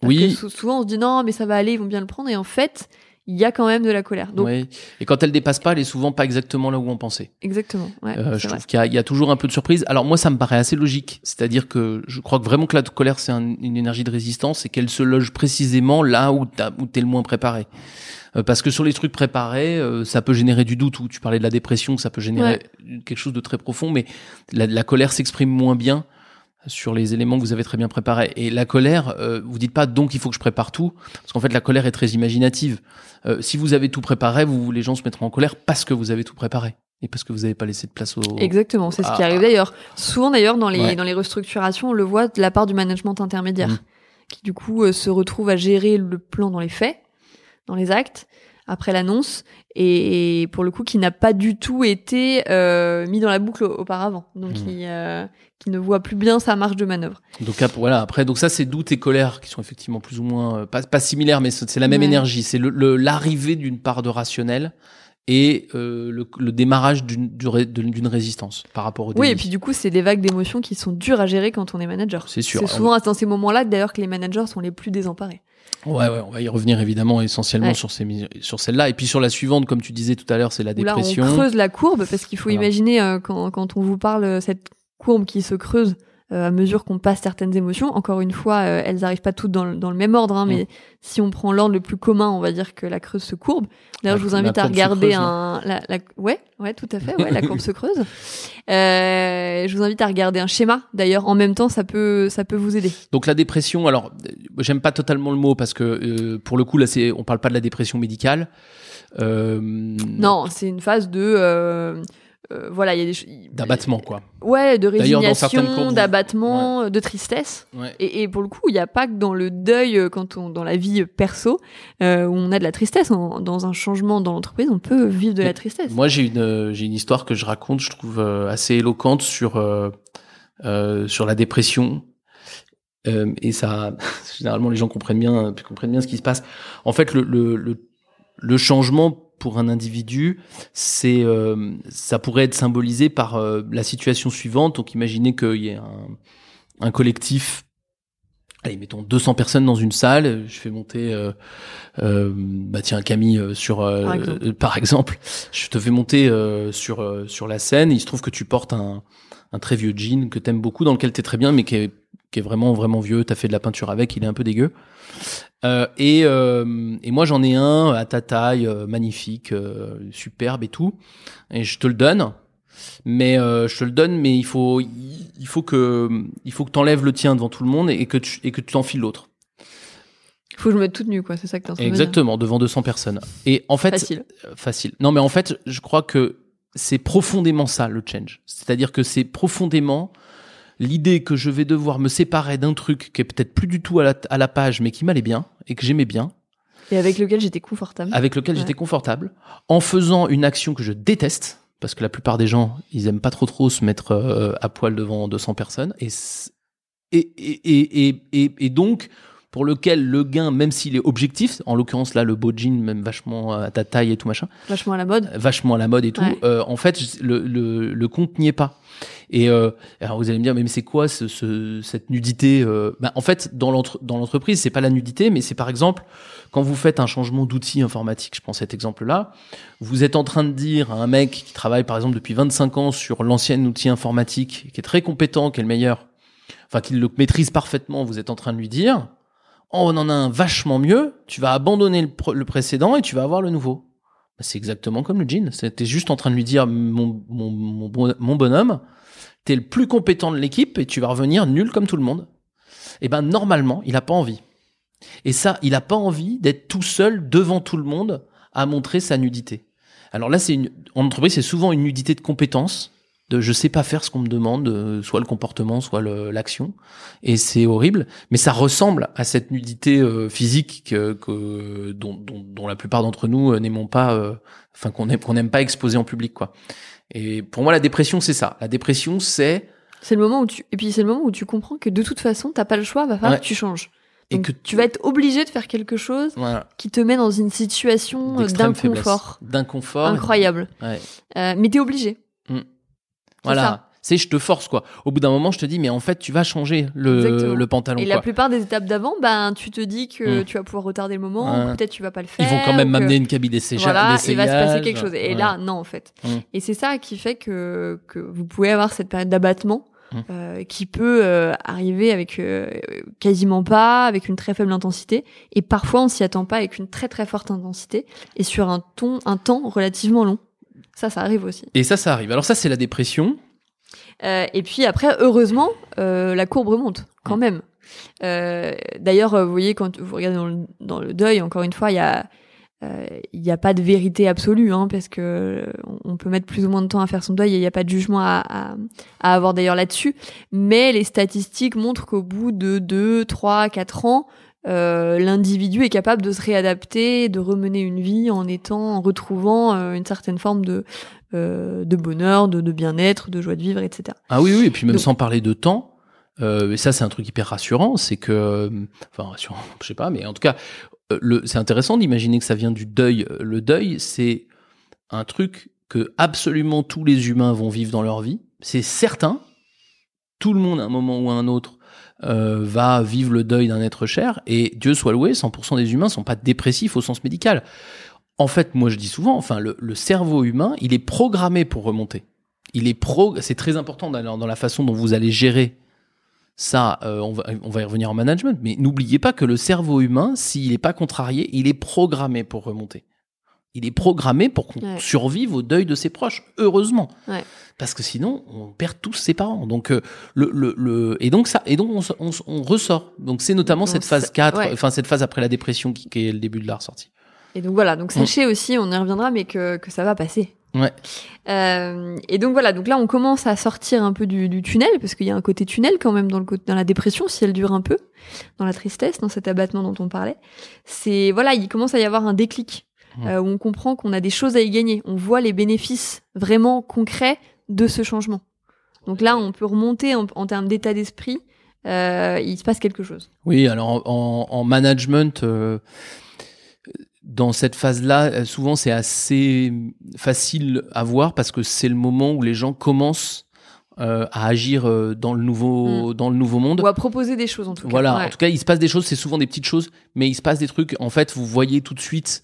[0.00, 0.28] Parce Oui.
[0.28, 2.06] que sou- souvent on se dit non, mais ça va aller, ils vont bien le
[2.06, 2.88] prendre, et en fait,
[3.28, 4.32] il y a quand même de la colère.
[4.32, 4.64] Donc, Ouais.
[5.00, 7.30] Et quand elle dépasse pas, elle est souvent pas exactement là où on pensait.
[7.40, 7.88] exactement.
[8.02, 8.56] Ouais, Euh, je vrai.
[8.56, 9.84] trouve qu'il y, a- il y a toujours un peu de surprise.
[9.86, 11.20] Alors moi, ça me paraît assez logique.
[11.22, 14.66] C'est-à-dire que je crois que vraiment que la colère, c'est un- une énergie de résistance
[14.66, 17.66] et qu'elle se loge précisément là où t'es le moins préparé.
[18.34, 20.98] Euh, parce que sur les trucs préparés, euh, ça peut générer du doute.
[21.00, 22.60] Ou tu parlais de la dépression, ça peut générer
[23.04, 23.90] quelque chose de très profond.
[23.90, 24.04] Mais
[24.52, 26.04] la, la colère s'exprime moins bien
[26.66, 28.32] sur les éléments que vous avez très bien préparés.
[28.36, 31.32] Et la colère, euh, vous dites pas donc il faut que je prépare tout, parce
[31.32, 32.80] qu'en fait la colère est très imaginative.
[33.26, 35.94] Euh, si vous avez tout préparé, vous, les gens se mettront en colère parce que
[35.94, 38.22] vous avez tout préparé et parce que vous n'avez pas laissé de place au.
[38.38, 39.26] Exactement, c'est ce qui Ah.
[39.26, 39.72] arrive d'ailleurs.
[39.96, 40.94] Souvent d'ailleurs dans les Ouais.
[40.96, 43.78] dans les restructurations, on le voit de la part du management intermédiaire, Mhm.
[44.28, 46.96] qui du coup euh, se retrouve à gérer le plan dans les faits,
[47.66, 48.26] dans les actes,
[48.72, 53.20] après l'annonce, et, et pour le coup qui n'a pas du tout été euh, mis
[53.20, 55.26] dans la boucle au- auparavant, donc qui euh,
[55.58, 57.20] qui ne voit plus bien sa marge de manœuvre.
[57.40, 58.00] Donc voilà.
[58.00, 60.82] Après, donc ça c'est doute et colère qui sont effectivement plus ou moins euh, pas,
[60.82, 62.06] pas similaires, mais c'est la même Ouais.
[62.06, 62.42] énergie.
[62.42, 64.72] C'est le- le- l'arrivée d'une part de rationnel
[65.28, 69.28] et euh, le, le démarrage d'une du ré- d'une d'une résistance par rapport au Oui,
[69.28, 71.78] et puis du coup, c'est des vagues d'émotions qui sont dures à gérer quand on
[71.80, 72.28] est manager.
[72.28, 72.60] C'est sûr.
[72.60, 75.42] C'est souvent dans ces moments-là d'ailleurs que les managers sont les plus désemparés.
[75.84, 77.74] Ouais, ouais, on va y revenir évidemment essentiellement Ouais.
[77.74, 78.06] sur ces
[78.40, 80.70] sur celle-là et puis sur la suivante, comme tu disais tout à l'heure, c'est la
[80.70, 81.24] là, dépression.
[81.24, 82.62] on creuse la courbe parce qu'il faut Voilà.
[82.66, 85.96] imaginer euh, quand, quand on vous parle euh, cette courbe qui se creuse
[86.32, 87.88] à mesure qu'on passe certaines émotions.
[87.94, 90.46] Encore une fois, euh, elles arrivent pas toutes dans le, dans le même ordre, hein,
[90.46, 90.66] mais
[91.00, 93.66] si on prend l'ordre le plus commun, on va dire que la creuse se courbe.
[94.02, 97.20] D'ailleurs, je vous invite à regarder creuse, un, la, la- ouais, ouais, tout à fait,
[97.22, 97.98] ouais, la courbe se creuse.
[98.70, 100.82] Euh, je vous invite à regarder un schéma.
[100.94, 102.90] D'ailleurs, en même temps, ça peut, ça peut vous aider.
[103.10, 106.64] Donc la dépression, alors euh, j'aime pas totalement le mot parce que euh, pour le
[106.64, 108.48] coup là c'est on parle pas de la dépression médicale.
[109.18, 112.00] Euh, Non, c'est une phase de,
[112.50, 114.20] euh, voilà, il y a des, D'abattement quoi.
[114.40, 117.68] Ouais, de résignation, d'abattement, de tristesse.
[117.74, 117.94] Ouais.
[118.00, 120.36] Et, et pour le coup, il n'y a pas que dans le deuil, euh, quand
[120.36, 121.60] on, dans la vie perso,
[122.02, 123.10] euh, où on a de la tristesse.
[123.10, 125.92] Dans un changement dans l'entreprise, on peut vivre de la tristesse.
[125.92, 129.52] Moi j'ai une euh, j'ai une histoire que je raconte, je trouve assez éloquente sur
[131.06, 132.02] sur la dépression.
[133.04, 133.96] Et ça,
[134.38, 136.42] généralement, les gens comprennent bien, comprennent bien ce qui se passe.
[136.84, 137.88] En fait, le, le, le,
[138.38, 140.38] le changement pour un individu,
[140.72, 144.76] c'est, euh, ça pourrait être symbolisé par euh, la situation suivante.
[144.76, 146.06] Donc, imaginez qu'il y ait un,
[146.80, 147.64] un collectif.
[148.62, 150.44] Allez, mettons 200 personnes dans une salle.
[150.46, 151.32] Je fais monter, euh,
[151.98, 154.46] euh, bah tiens Camille euh, sur, euh, Par exemple.
[154.46, 155.18] euh, par exemple.
[155.50, 157.90] Je te fais monter euh, sur euh, sur la scène.
[157.90, 159.02] Il se trouve que tu portes un
[159.52, 161.90] un très vieux jean que t'aimes beaucoup, dans lequel t'es très bien, mais qui est,
[162.30, 163.24] qui est vraiment vraiment vieux.
[163.24, 164.72] T'as fait de la peinture avec, il est un peu dégueu.
[165.64, 170.64] Euh, et, euh, et moi j'en ai un à ta taille, euh, magnifique, euh, superbe
[170.64, 170.94] et tout.
[171.50, 172.32] Et je te le donne.
[173.04, 176.08] Mais euh, je te le donne, mais il faut, il faut que,
[176.44, 178.60] il faut que t'enlèves le tien devant tout le monde et que tu, et que
[178.62, 179.28] tu t'enfiles l'autre.
[180.56, 181.36] Faut que je me mette toute nue, quoi.
[181.36, 181.84] C'est ça que t'es en train.
[181.84, 183.20] Exactement, devant 200 personnes.
[183.46, 184.24] Et en fait, Facile.
[184.56, 184.92] facile.
[185.00, 186.36] Non, mais en fait, je crois que
[186.74, 188.40] c'est profondément ça le change.
[188.46, 190.12] C'est-à-dire que c'est profondément
[190.78, 194.00] l'idée que je vais devoir me séparer d'un truc qui est peut-être plus du tout
[194.00, 196.32] à la, à la page, mais qui m'allait bien et que j'aimais bien,
[196.90, 198.10] Et avec lequel j'étais confortable.
[198.14, 198.60] avec lequel Ouais.
[198.60, 199.32] j'étais confortable,
[199.68, 203.20] en faisant une action que je déteste, parce que la plupart des gens, ils aiment
[203.20, 206.08] pas trop trop se mettre euh, à poil devant 200 personnes, et,
[207.12, 209.08] et, et, et donc
[209.52, 213.02] pour lequel le gain, même s'il est objectif, en l'occurrence là le beau jean, même
[213.02, 215.30] vachement à ta taille et tout machin, Vachement à la mode.
[215.36, 216.38] vachement à la mode et tout, Ouais.
[216.42, 218.80] euh, en fait le, le, le compte n'y est pas.
[219.30, 222.92] Et euh, alors vous allez me dire, mais c'est quoi ce, ce- cette nudité euh
[223.00, 226.02] Ben, En fait, dans l'entre- dans l'entreprise, c'est pas la nudité, mais c'est par exemple
[226.50, 228.34] quand vous faites un changement d'outil informatique.
[228.36, 229.32] Je prends cet exemple-là.
[229.80, 232.76] Vous êtes en train de dire à un mec qui travaille par exemple depuis 25
[232.76, 236.06] ans sur l'ancien outil informatique, qui est très compétent, qui est le meilleur,
[236.68, 238.04] enfin qui le maîtrise parfaitement.
[238.04, 239.08] Vous êtes en train de lui dire,
[239.80, 241.14] on en a un vachement mieux.
[241.26, 243.86] Tu vas abandonner le, pr- le précédent et tu vas avoir le nouveau.
[244.38, 245.50] Ben, C'est exactement comme le jean.
[245.52, 248.80] C'était juste en train de lui dire, mon, mon, mon, bon- mon bonhomme,
[249.44, 252.28] t'es le plus compétent de l'équipe et tu vas revenir nul comme tout le monde.
[253.00, 254.40] Et ben normalement, il a pas envie.
[255.24, 259.00] Et ça, il a pas envie d'être tout seul devant tout le monde à montrer
[259.00, 259.66] sa nudité.
[260.12, 262.92] Alors là, c'est une, en entreprise, c'est souvent une nudité de compétence,
[263.36, 266.74] de je sais pas faire ce qu'on me demande, euh, soit le comportement, soit l'action,
[267.22, 268.06] et c'est horrible.
[268.30, 273.02] Mais ça ressemble à cette nudité euh, physique que, que- dont, dont, dont la plupart
[273.02, 274.34] d'entre nous euh, n'aimons pas, euh,
[274.74, 276.52] enfin qu'on aime, qu'on n'aime pas exposer en public, quoi.
[277.14, 278.56] Et pour moi, la dépression, c'est ça.
[278.60, 279.68] La dépression, c'est
[280.00, 282.02] C'est le moment où tu, et puis c'est le moment où tu comprends que de
[282.02, 283.38] toute façon, t'as pas le choix, va falloir Ouais.
[283.40, 283.90] que tu changes.
[284.30, 287.30] et que tu vas être obligé de faire quelque chose voilà, qui te met dans
[287.30, 290.68] une situation d'inconfort d'inconfort, incroyable.
[290.80, 290.98] Ouais.
[291.36, 292.16] Euh, mais t'es obligé.
[292.48, 292.54] Ça.
[293.44, 293.88] Voilà.
[294.04, 294.82] C'est je te force quoi.
[295.04, 297.66] Au bout d'un moment, je te dis mais en fait, tu vas changer le, le
[297.68, 298.16] pantalon Et quoi.
[298.16, 300.44] la plupart des étapes d'avant, ben, tu te dis que Mm.
[300.44, 301.72] tu vas pouvoir retarder le moment, Ouais.
[301.72, 302.44] ou peut-être tu vas pas le faire.
[302.44, 303.84] Ils vont quand même que- m'amener une cabine d'essayage.
[303.84, 305.14] Voilà, il va se passer quelque chose.
[305.14, 305.34] Et Ouais.
[305.34, 306.12] là, non, en fait.
[306.24, 306.28] Mm.
[306.52, 310.18] Et c'est ça qui fait que, que vous pouvez avoir cette période d'abattement Mm.
[310.30, 312.68] euh, qui peut euh, arriver avec euh,
[313.20, 315.24] quasiment pas, avec une très faible intensité.
[315.54, 318.04] Et parfois, on s'y attend pas avec une très très forte intensité
[318.36, 320.38] et sur un ton, un temps relativement long.
[320.94, 321.64] Ça, ça arrive aussi.
[321.74, 322.30] Et ça, ça arrive.
[322.32, 323.36] Alors ça, c'est la dépression.
[324.24, 327.62] Euh, et puis après, heureusement, euh, la courbe remonte quand même.
[328.22, 331.90] Euh, D'ailleurs, vous voyez, quand vous regardez dans le, dans le deuil, encore une fois,
[331.90, 332.26] il y a
[333.32, 335.72] il n'y a pas de vérité absolue, hein, parce que
[336.04, 337.66] on peut mettre plus ou moins de temps à faire son deuil et il n'y
[337.66, 338.74] a pas de jugement à, à,
[339.20, 340.16] à avoir d'ailleurs là-dessus.
[340.50, 344.26] Mais les statistiques montrent qu'au bout de 2, 3, 4 ans,
[344.66, 349.74] euh, l'individu est capable de se réadapter, de remener une vie en étant, en retrouvant
[349.74, 350.84] euh, une certaine forme de,
[351.34, 354.16] euh, de bonheur, de, de bien-être, de joie de vivre, etc.
[354.28, 354.66] Ah oui, oui.
[354.66, 355.88] Et puis même Donc- sans parler de temps.
[356.40, 357.96] Et ça, c'est un truc hyper rassurant.
[357.96, 358.68] C'est que,
[359.12, 360.56] enfin, rassurant, je sais pas, mais en tout cas,
[361.44, 363.26] c'est intéressant d'imaginer que ça vient du deuil.
[363.38, 364.48] Le deuil, c'est
[365.10, 368.40] un truc que absolument tous les humains vont vivre dans leur vie.
[368.60, 369.40] C'est certain.
[370.40, 371.74] Tout le monde, à un moment ou à un autre,
[372.24, 374.40] euh, va vivre le deuil d'un être cher.
[374.46, 377.62] Et Dieu soit loué, 100% des humains sont pas dépressifs au sens médical.
[378.38, 382.24] En fait, moi, je dis souvent, enfin, le, cerveau humain, il est programmé pour remonter.
[382.74, 383.36] Il est pro.
[383.40, 385.76] C'est très important dans, dans la façon dont vous allez gérer
[386.56, 386.98] ça.
[387.02, 390.00] euh, on, va, on va y revenir en management, mais n'oubliez pas que le cerveau
[390.00, 393.04] humain, s'il n'est pas contrarié, il est programmé pour remonter.
[393.74, 395.00] Il est programmé pour qu'on Ouais.
[395.00, 396.42] survive au deuil de ses proches.
[396.58, 397.42] Heureusement, Ouais.
[397.78, 399.66] parce que sinon, on perd tous ses parents.
[399.66, 400.02] Donc euh,
[400.34, 403.12] le, le, le et donc ça et donc on, on, ressort.
[403.18, 404.70] Donc c'est notamment Donc, cette phase ça- 4, ouais.
[404.74, 407.10] enfin cette phase après la dépression qui, qui est le début de la ressortie.
[407.54, 408.18] Et donc voilà, donc Mm.
[408.20, 410.54] sachez aussi, on y reviendra, mais que, que ça va passer.
[410.74, 410.92] Ouais.
[411.48, 414.88] Euh, et donc voilà, donc là on commence à sortir un peu du, du tunnel,
[415.00, 417.44] parce qu'il y a un côté tunnel quand même dans, le, dans la dépression, si
[417.44, 417.96] elle dure un peu,
[418.58, 420.36] dans la tristesse, dans cet abattement dont on parlait.
[420.84, 422.86] C'est voilà, il commence à y avoir un déclic,
[423.26, 426.22] Euh, où on comprend qu'on a des choses à y gagner, on voit les bénéfices
[426.34, 428.40] vraiment concrets de ce changement.
[429.06, 431.38] Donc là, on peut remonter en, en termes d'état d'esprit,
[431.86, 433.30] euh, il se passe quelque chose.
[433.44, 435.78] Oui, alors en, en- en management, euh,
[437.22, 439.72] dans cette phase-là, souvent c'est assez
[440.16, 443.46] facile à voir parce que c'est le moment où les gens commencent
[443.98, 446.80] euh, à agir euh, dans le nouveau dans le nouveau monde.
[446.80, 447.90] Ou à proposer des choses en tout cas.
[447.90, 448.24] Voilà, Ouais.
[448.26, 450.34] en tout cas, il se passe des choses, c'est souvent des petites choses, mais il
[450.34, 450.96] se passe des trucs.
[451.00, 452.42] En fait, vous voyez tout de suite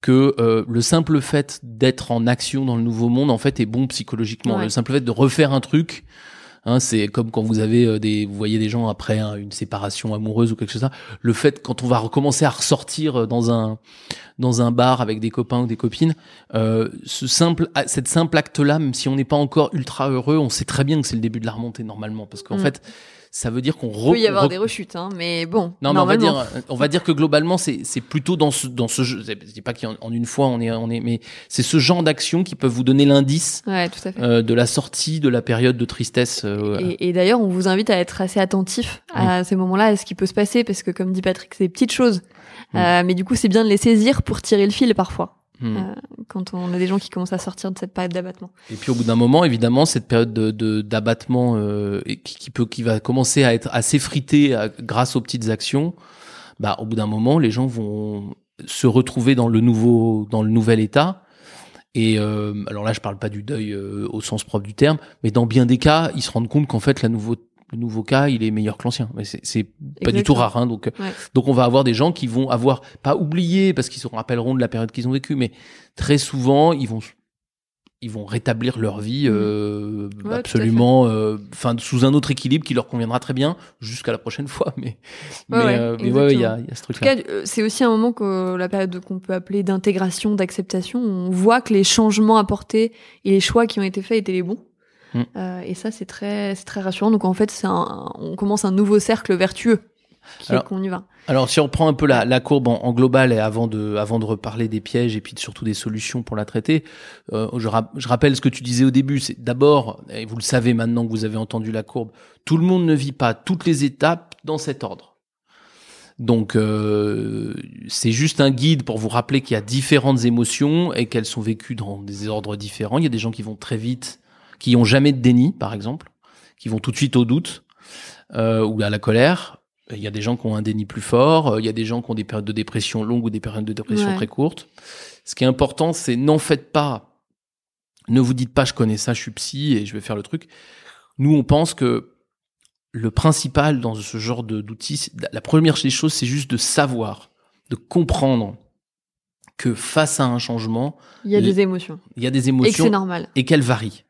[0.00, 3.66] que euh, le simple fait d'être en action dans le nouveau monde, en fait, est
[3.66, 4.56] bon psychologiquement.
[4.56, 4.64] Ouais.
[4.64, 6.04] Le simple fait de refaire un truc,
[6.68, 9.52] Hein, c'est comme quand vous avez euh, des, vous voyez des gens après hein, une
[9.52, 10.82] séparation amoureuse ou quelque chose.
[10.82, 10.96] comme ça.
[11.22, 13.78] Le fait quand on va recommencer à ressortir euh, dans un
[14.38, 16.14] dans un bar avec des copains ou des copines,
[16.54, 20.48] euh, ce simple, cette simple acte-là, même si on n'est pas encore ultra heureux, on
[20.50, 22.60] sait très bien que c'est le début de la remontée normalement, parce qu'en Mm.
[22.60, 22.82] fait,
[23.30, 25.74] ça veut dire qu'on Il peut y avoir des rechutes, hein, mais bon.
[25.82, 28.66] non, mais on va dire, on va dire que globalement, c'est c'est plutôt dans ce
[28.66, 29.22] dans ce jeu.
[29.26, 32.02] Je dis pas qu'en en une fois on est on est, mais c'est ce genre
[32.02, 34.20] d'action qui peuvent vous donner l'indice Ouais, tout à fait.
[34.22, 36.42] euh, de la sortie de la période de tristesse.
[36.44, 39.96] euh, Et, et d'ailleurs, on vous invite à être assez attentif à ces moments-là, à
[39.96, 42.22] ce qui peut se passer, parce que comme dit Patrick, c'est des petites choses.
[42.74, 45.76] Euh, mais du coup, c'est bien de les saisir pour tirer le fil parfois, hmm.
[45.76, 45.94] euh,
[46.28, 48.50] quand on a des gens qui commencent à sortir de cette période d'abattement.
[48.70, 52.66] Et puis au bout d'un moment, évidemment, cette période de d'abattement euh, qui, qui peut
[52.66, 55.94] qui va commencer à être à s'effriter à- grâce aux petites actions.
[56.60, 58.34] Bah, au bout d'un moment, les gens vont
[58.66, 61.22] se retrouver dans le nouveau dans le nouvel état.
[61.94, 64.98] Et euh, alors là, je parle pas du deuil euh, au sens propre du terme,
[65.22, 67.34] mais dans bien des cas, ils se rendent compte qu'en fait, la nouveau
[67.72, 69.08] le nouveau cas, il est meilleur que l'ancien.
[69.14, 69.66] Mais c'est
[70.04, 70.56] pas du tout rare.
[70.56, 71.12] Hein, donc Ouais.
[71.34, 74.54] donc on va avoir des gens qui vont avoir pas oublié parce qu'ils se rappelleront
[74.54, 75.52] de la période qu'ils ont vécue, mais
[75.96, 77.00] très souvent ils vont
[78.00, 82.30] ils vont rétablir leur vie euh, Ouais, tout à absolument, euh, enfin sous un autre
[82.30, 84.72] équilibre qui leur conviendra très bien jusqu'à la prochaine fois.
[84.76, 84.98] Mais
[85.50, 87.16] Ouais, mais, euh, mais ouais, il y a, y a ce En tout truc-là.
[87.16, 91.30] cas, euh, c'est aussi un moment que la période qu'on peut appeler d'intégration, d'acceptation, on
[91.30, 92.92] voit que les changements apportés
[93.24, 94.58] et les choix qui ont été faits étaient les bons.
[95.14, 95.22] Mm.
[95.36, 97.10] Euh, et ça, c'est très, c'est très rassurant.
[97.10, 99.80] Donc en fait, c'est un, on commence un nouveau cercle vertueux
[100.40, 101.04] qui Alors, qu'on y va.
[101.26, 103.96] Alors si on reprend un peu la, la courbe en, en global et avant de
[103.96, 106.84] avant de reparler des pièges et puis de- surtout des solutions pour la traiter,
[107.32, 109.20] euh, je rappelle ce que tu disais au début.
[109.20, 112.10] C'est d'abord, et vous le savez maintenant que vous avez entendu la courbe,
[112.44, 115.16] tout le monde ne vit pas toutes les étapes dans cet ordre.
[116.18, 117.54] Donc euh,
[117.86, 121.40] c'est juste un guide pour vous rappeler qu'il y a différentes émotions et qu'elles sont
[121.40, 122.98] vécues dans des ordres différents.
[122.98, 124.20] Il y a des gens qui vont très vite,
[124.58, 126.10] qui ont jamais de déni, par exemple,
[126.58, 127.64] qui vont tout de suite au doute
[128.34, 129.58] euh, ou à la colère.
[129.90, 131.48] Il y a des gens qui ont un déni plus fort.
[131.54, 133.40] euh, Il y a des gens qui ont des périodes de dépression longues ou des
[133.40, 134.16] périodes de dépression Ouais.
[134.16, 134.68] très courtes.
[135.24, 137.22] Ce qui est important, c'est n'en faites pas.
[138.08, 140.22] Ne vous dites pas, je connais ça, je suis psy et je vais faire le
[140.22, 140.48] truc.
[141.18, 142.12] Nous, on pense que
[142.92, 147.30] le principal dans ce genre d'outils, la première des choses, c'est juste de savoir,
[147.70, 148.56] de comprendre
[149.58, 151.98] que face à un changement, Il y a les- des émotions.
[152.16, 153.28] il y a des Et que c'est émotions normal.
[153.36, 154.04] et qu'elles varient.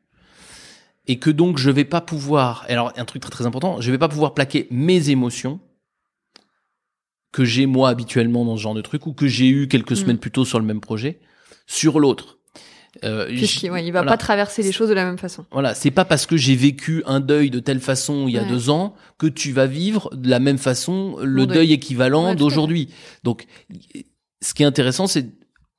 [1.09, 2.65] Et que donc je vais pas pouvoir.
[2.69, 5.59] Alors un truc très très important, je vais pas pouvoir plaquer mes émotions
[7.33, 9.97] que j'ai moi habituellement dans ce genre de truc ou que j'ai eu quelques Mm.
[9.97, 11.21] semaines plus tôt sur le même projet
[11.67, 12.39] sur l'autre.
[13.05, 14.13] Euh, Puisqu'il ouais, il va voilà.
[14.13, 15.45] pas traverser les choses de la même façon.
[15.53, 18.43] Voilà, c'est pas parce que j'ai vécu un deuil de telle façon il y a
[18.43, 18.49] Ouais.
[18.49, 22.89] deux ans que tu vas vivre de la même façon le deuil, équivalent Ouais, d'aujourd'hui.
[23.25, 23.47] Donc,
[24.41, 25.27] ce qui est intéressant, c'est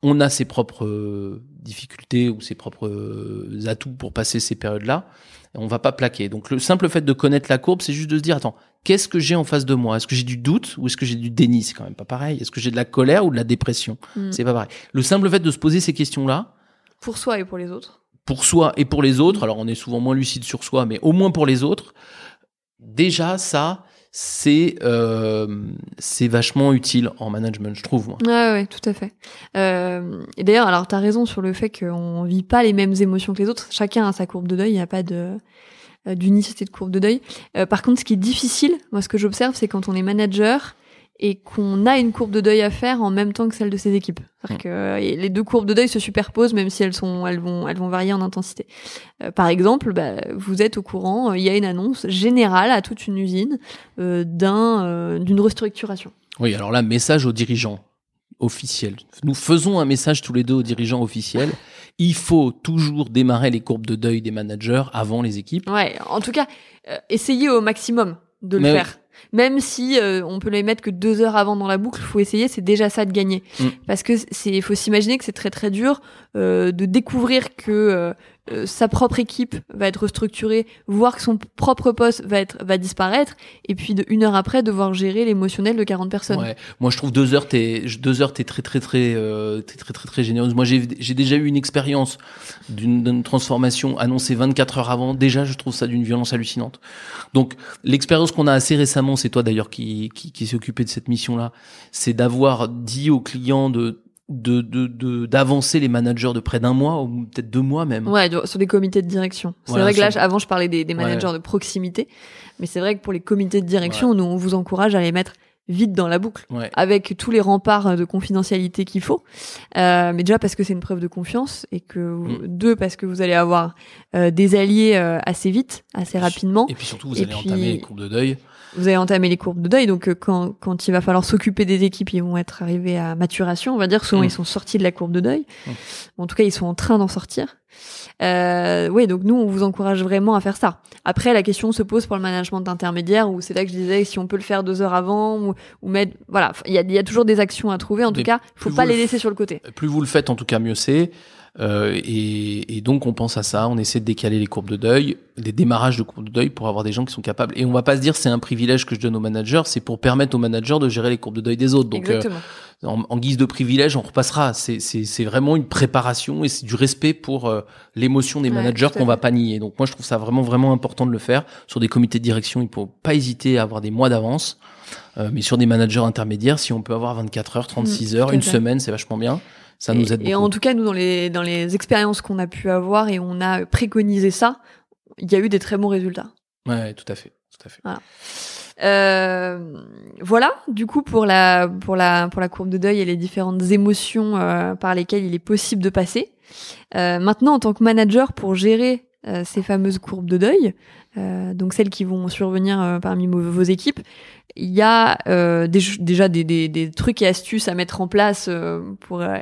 [0.03, 5.07] on a ses propres euh, difficultés ou ses propres euh, atouts pour passer ces périodes-là.
[5.55, 6.29] On va pas plaquer.
[6.29, 9.07] Donc, le simple fait de connaître la courbe, c'est juste de se dire attends, qu'est-ce
[9.07, 9.97] que j'ai en face de moi?
[9.97, 11.63] Est-ce que j'ai du doute ou est-ce que j'ai du déni?
[11.63, 12.37] C'est quand même pas pareil.
[12.39, 13.97] Est-ce que j'ai de la colère ou de la dépression?
[14.15, 14.31] Mm.
[14.31, 14.69] C'est pas pareil.
[14.93, 16.53] Le simple fait de se poser ces questions-là
[17.01, 18.03] Pour soi et pour les autres.
[18.25, 20.99] pour soi et pour les autres, alors on est souvent moins lucide sur soi, mais
[21.01, 21.95] au moins pour les autres,
[22.79, 25.63] déjà ça, c'est euh,
[25.99, 28.09] c'est vachement utile en management, je trouve.
[28.09, 28.17] Moi.
[28.25, 29.13] Ouais, ouais, tout à fait.
[29.55, 33.33] Euh, et d'ailleurs, alors t'as raison sur le fait qu'on vit pas les mêmes émotions
[33.33, 33.67] que les autres.
[33.69, 34.71] Chacun a sa courbe de deuil.
[34.71, 35.37] Il n'y a pas de
[36.07, 37.21] euh, d'unicité de courbe de deuil.
[37.57, 40.01] Euh, par contre, ce qui est difficile, moi, ce que j'observe, c'est quand on est
[40.01, 40.75] manager
[41.19, 43.75] et qu'on a une courbe de deuil à faire en même temps que celle de
[43.75, 44.21] ses équipes.
[44.39, 47.39] C'est-à-dire que euh, les deux courbes de deuil se superposent, même si elles sont, elles
[47.39, 48.67] vont, elles vont varier en intensité.
[49.21, 52.71] Euh, par exemple, bah, vous êtes au courant, euh, il y a une annonce générale
[52.71, 53.59] à toute une usine
[53.99, 56.11] euh, d'un, d'une restructuration.
[56.39, 57.79] Oui, alors là, message aux dirigeants
[58.39, 58.95] officiels.
[59.25, 61.49] Nous faisons un message tous les deux aux dirigeants officiels.
[61.97, 65.69] Il faut toujours démarrer les courbes de deuil des managers avant les équipes.
[65.69, 66.47] Ouais, en tout cas,
[67.09, 68.79] essayez au maximum de le Mais oui.
[69.33, 72.19] Même si euh, on peut les mettre que deux heures avant dans la boucle, faut
[72.19, 73.43] essayer, c'est déjà ça de gagner.
[73.59, 73.65] Mm.
[73.87, 76.01] Parce que c'est, faut s'imaginer que c'est très très dur
[76.35, 78.13] euh, de découvrir que
[78.51, 82.77] euh, sa propre équipe va être restructurée, voir que son propre poste va être va
[82.77, 83.35] disparaître,
[83.67, 86.39] et puis de une heure après devoir gérer l'émotionnel de 40 personnes.
[86.39, 86.55] Ouais.
[86.79, 89.93] Moi, je trouve deux heures, t'es deux heures, t'es très très très euh, t'es très
[89.93, 90.53] très très généreuse.
[90.53, 92.17] Moi, j'ai j'ai déjà eu une expérience
[92.69, 95.13] d'une transformation annoncée 24 heures avant.
[95.13, 96.79] Déjà, je trouve ça d'une violence hallucinante.
[97.33, 100.89] Donc, l'expérience qu'on a assez récemment, c'est toi d'ailleurs qui qui, qui s'est occupé de
[100.89, 101.51] cette mission-là,
[101.91, 106.73] c'est d'avoir dit aux clients de de de de- d'avancer les managers de près d'un
[106.73, 108.07] mois ou peut-être deux mois même.
[108.07, 109.53] Ouais, sur des comités de direction.
[109.65, 111.01] C'est Voilà, vrai que là, sur- avant, je parlais des, des Ouais.
[111.03, 112.07] managers de proximité,
[112.59, 115.11] mais c'est vrai que pour les comités de direction, nous, on vous encourage à les
[115.11, 115.33] mettre
[115.67, 116.71] vite dans la boucle, Ouais.
[116.75, 119.23] avec tous les remparts de confidentialité qu'il faut.
[119.77, 122.47] Euh, mais déjà parce que c'est une preuve de confiance et que Mm.
[122.47, 123.75] deux parce que vous allez avoir
[124.15, 126.65] euh, des alliés euh, assez vite, assez rapidement.
[126.69, 128.37] Et puis surtout, vous Et allez puis- entamer les courbes de deuil.
[128.75, 131.65] Vous allez entamer les courbes de deuil, donc euh, quand, quand il va falloir s'occuper
[131.65, 134.05] des équipes, ils vont être arrivés à maturation, on va dire.
[134.05, 134.25] Souvent, Mm.
[134.25, 135.45] ils sont sortis de la courbe de deuil.
[135.65, 135.71] Mm.
[136.19, 137.57] En tout cas, ils sont en train d'en sortir.
[138.21, 140.81] Euh, oui, donc nous, on vous encourage vraiment à faire ça.
[141.05, 144.03] Après, la question se pose pour le management intermédiaire, où c'est là que je disais
[144.03, 146.17] si on peut le faire deux heures avant, ou, ou mettre...
[146.27, 148.05] Voilà, il y a, il y a toujours des actions à trouver.
[148.05, 149.61] En tout Mais cas, faut pas les le laisser sur le côté.
[149.75, 151.11] Plus vous le faites, en tout cas, mieux c'est.
[151.59, 153.67] Euh, et, et donc, on pense à ça.
[153.67, 156.67] On essaie de décaler les courbes de deuil, les démarrages de courbes de deuil pour
[156.67, 157.53] avoir des gens qui sont capables.
[157.57, 159.79] Et on va pas se dire c'est un privilège que je donne aux managers, c'est
[159.79, 161.89] pour permettre aux managers de gérer les courbes de deuil des autres.
[161.89, 162.39] Donc, euh, Exactement.
[162.83, 164.53] en, en guise de privilège, on repassera.
[164.53, 167.61] C'est, vraiment une préparation et c'est du respect pour euh,
[167.95, 169.59] l'émotion des Ouais, managers qu'on va pas nier.
[169.59, 172.23] Donc moi, je trouve ça vraiment vraiment important de le faire sur des comités de
[172.23, 172.61] direction.
[172.61, 174.59] Il faut pas hésiter à avoir des mois d'avance,
[175.17, 178.31] Euh, mais sur des managers intermédiaires, si on peut avoir 24 heures, 36 Mm, heures,
[178.31, 178.51] une fait.
[178.51, 179.39] semaine, c'est vachement bien.
[179.79, 180.45] Ça nous aide et, et beaucoup.
[180.45, 183.41] en tout cas, nous, dans les, dans les expériences qu'on a pu avoir et on
[183.41, 184.59] a préconisé ça,
[185.17, 186.27] il y a eu des très bons résultats.
[186.67, 187.81] Ouais, tout à fait, tout à fait.
[188.81, 189.73] Euh,
[190.21, 193.61] voilà, du coup pour la pour la pour la courbe de deuil et les différentes
[193.71, 196.31] émotions euh, par lesquelles il est possible de passer.
[196.95, 199.05] Euh, maintenant, en tant que manager, pour gérer
[199.43, 200.73] ces fameuses courbes de deuil,
[201.15, 203.99] donc celles qui vont survenir euh, parmi vos, équipes,
[204.55, 209.21] il y a euh, déjà des, trucs et astuces à mettre en place euh, pour
[209.21, 209.37] euh,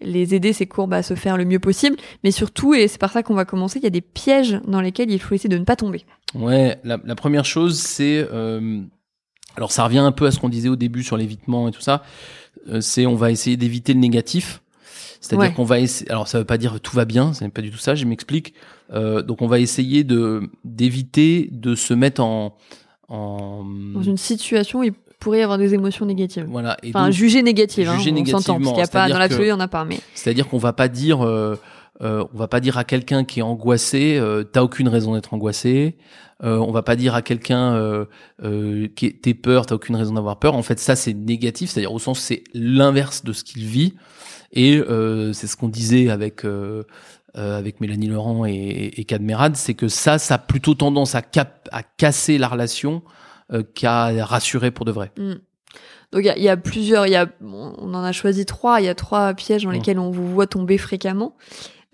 [0.00, 3.12] les aider ces courbes à se faire le mieux possible, mais surtout, et c'est par
[3.12, 5.58] ça qu'on va commencer, il y a des pièges dans lesquels il faut essayer de
[5.58, 6.04] ne pas tomber.
[6.34, 8.80] Ouais, la, première chose, c'est euh,
[9.56, 11.80] alors ça revient un peu à ce qu'on disait au début sur l'évitement et tout
[11.80, 12.02] ça.
[12.68, 14.62] Euh, c'est on va essayer d'éviter le négatif.
[15.20, 15.54] C'est-à-dire Ouais.
[15.54, 16.10] qu'on va essayer.
[16.10, 17.94] Alors ça veut pas dire tout va bien, ce n'est pas du tout ça.
[17.94, 18.54] Je m'explique.
[18.92, 22.56] Euh, donc on va essayer de d'éviter de se mettre en
[23.08, 26.46] en Dans une situation où il pourrait y avoir des émotions négatives.
[26.48, 26.76] voilà.
[26.82, 29.08] Et Enfin, donc, juger négative, hein, juger on s'entend, parce négativement, qu'il y a pas,
[29.08, 31.56] dans l'absolu, il y en a pas, mais C'est-à-dire qu'on va pas dire, euh,
[32.02, 35.34] euh, on va pas dire à quelqu'un qui est angoissé, euh, t'as aucune raison d'être
[35.34, 35.98] angoissé.
[36.42, 38.06] Euh, on va pas dire à quelqu'un euh,
[38.42, 40.54] euh, qui est- t'es peur, t'as aucune raison d'avoir peur.
[40.54, 43.92] En fait, ça c'est négatif, c'est-à-dire au sens c'est l'inverse de ce qu'il vit.
[44.52, 46.84] Et euh, c'est ce qu'on disait avec euh,
[47.36, 49.06] euh, avec Mélanie Laurent et, et
[49.54, 53.02] c'est que ça, ça a plutôt tendance à, cap à casser la relation
[53.74, 55.10] qu'à rassurer pour de vrai.
[55.18, 55.34] Hmm.
[56.12, 58.44] Donc il y a, il y a plusieurs, il y a, on en a choisi
[58.46, 58.80] trois.
[58.80, 59.74] Il y a trois pièges dans Mm.
[59.74, 61.36] lesquels on vous voit tomber fréquemment.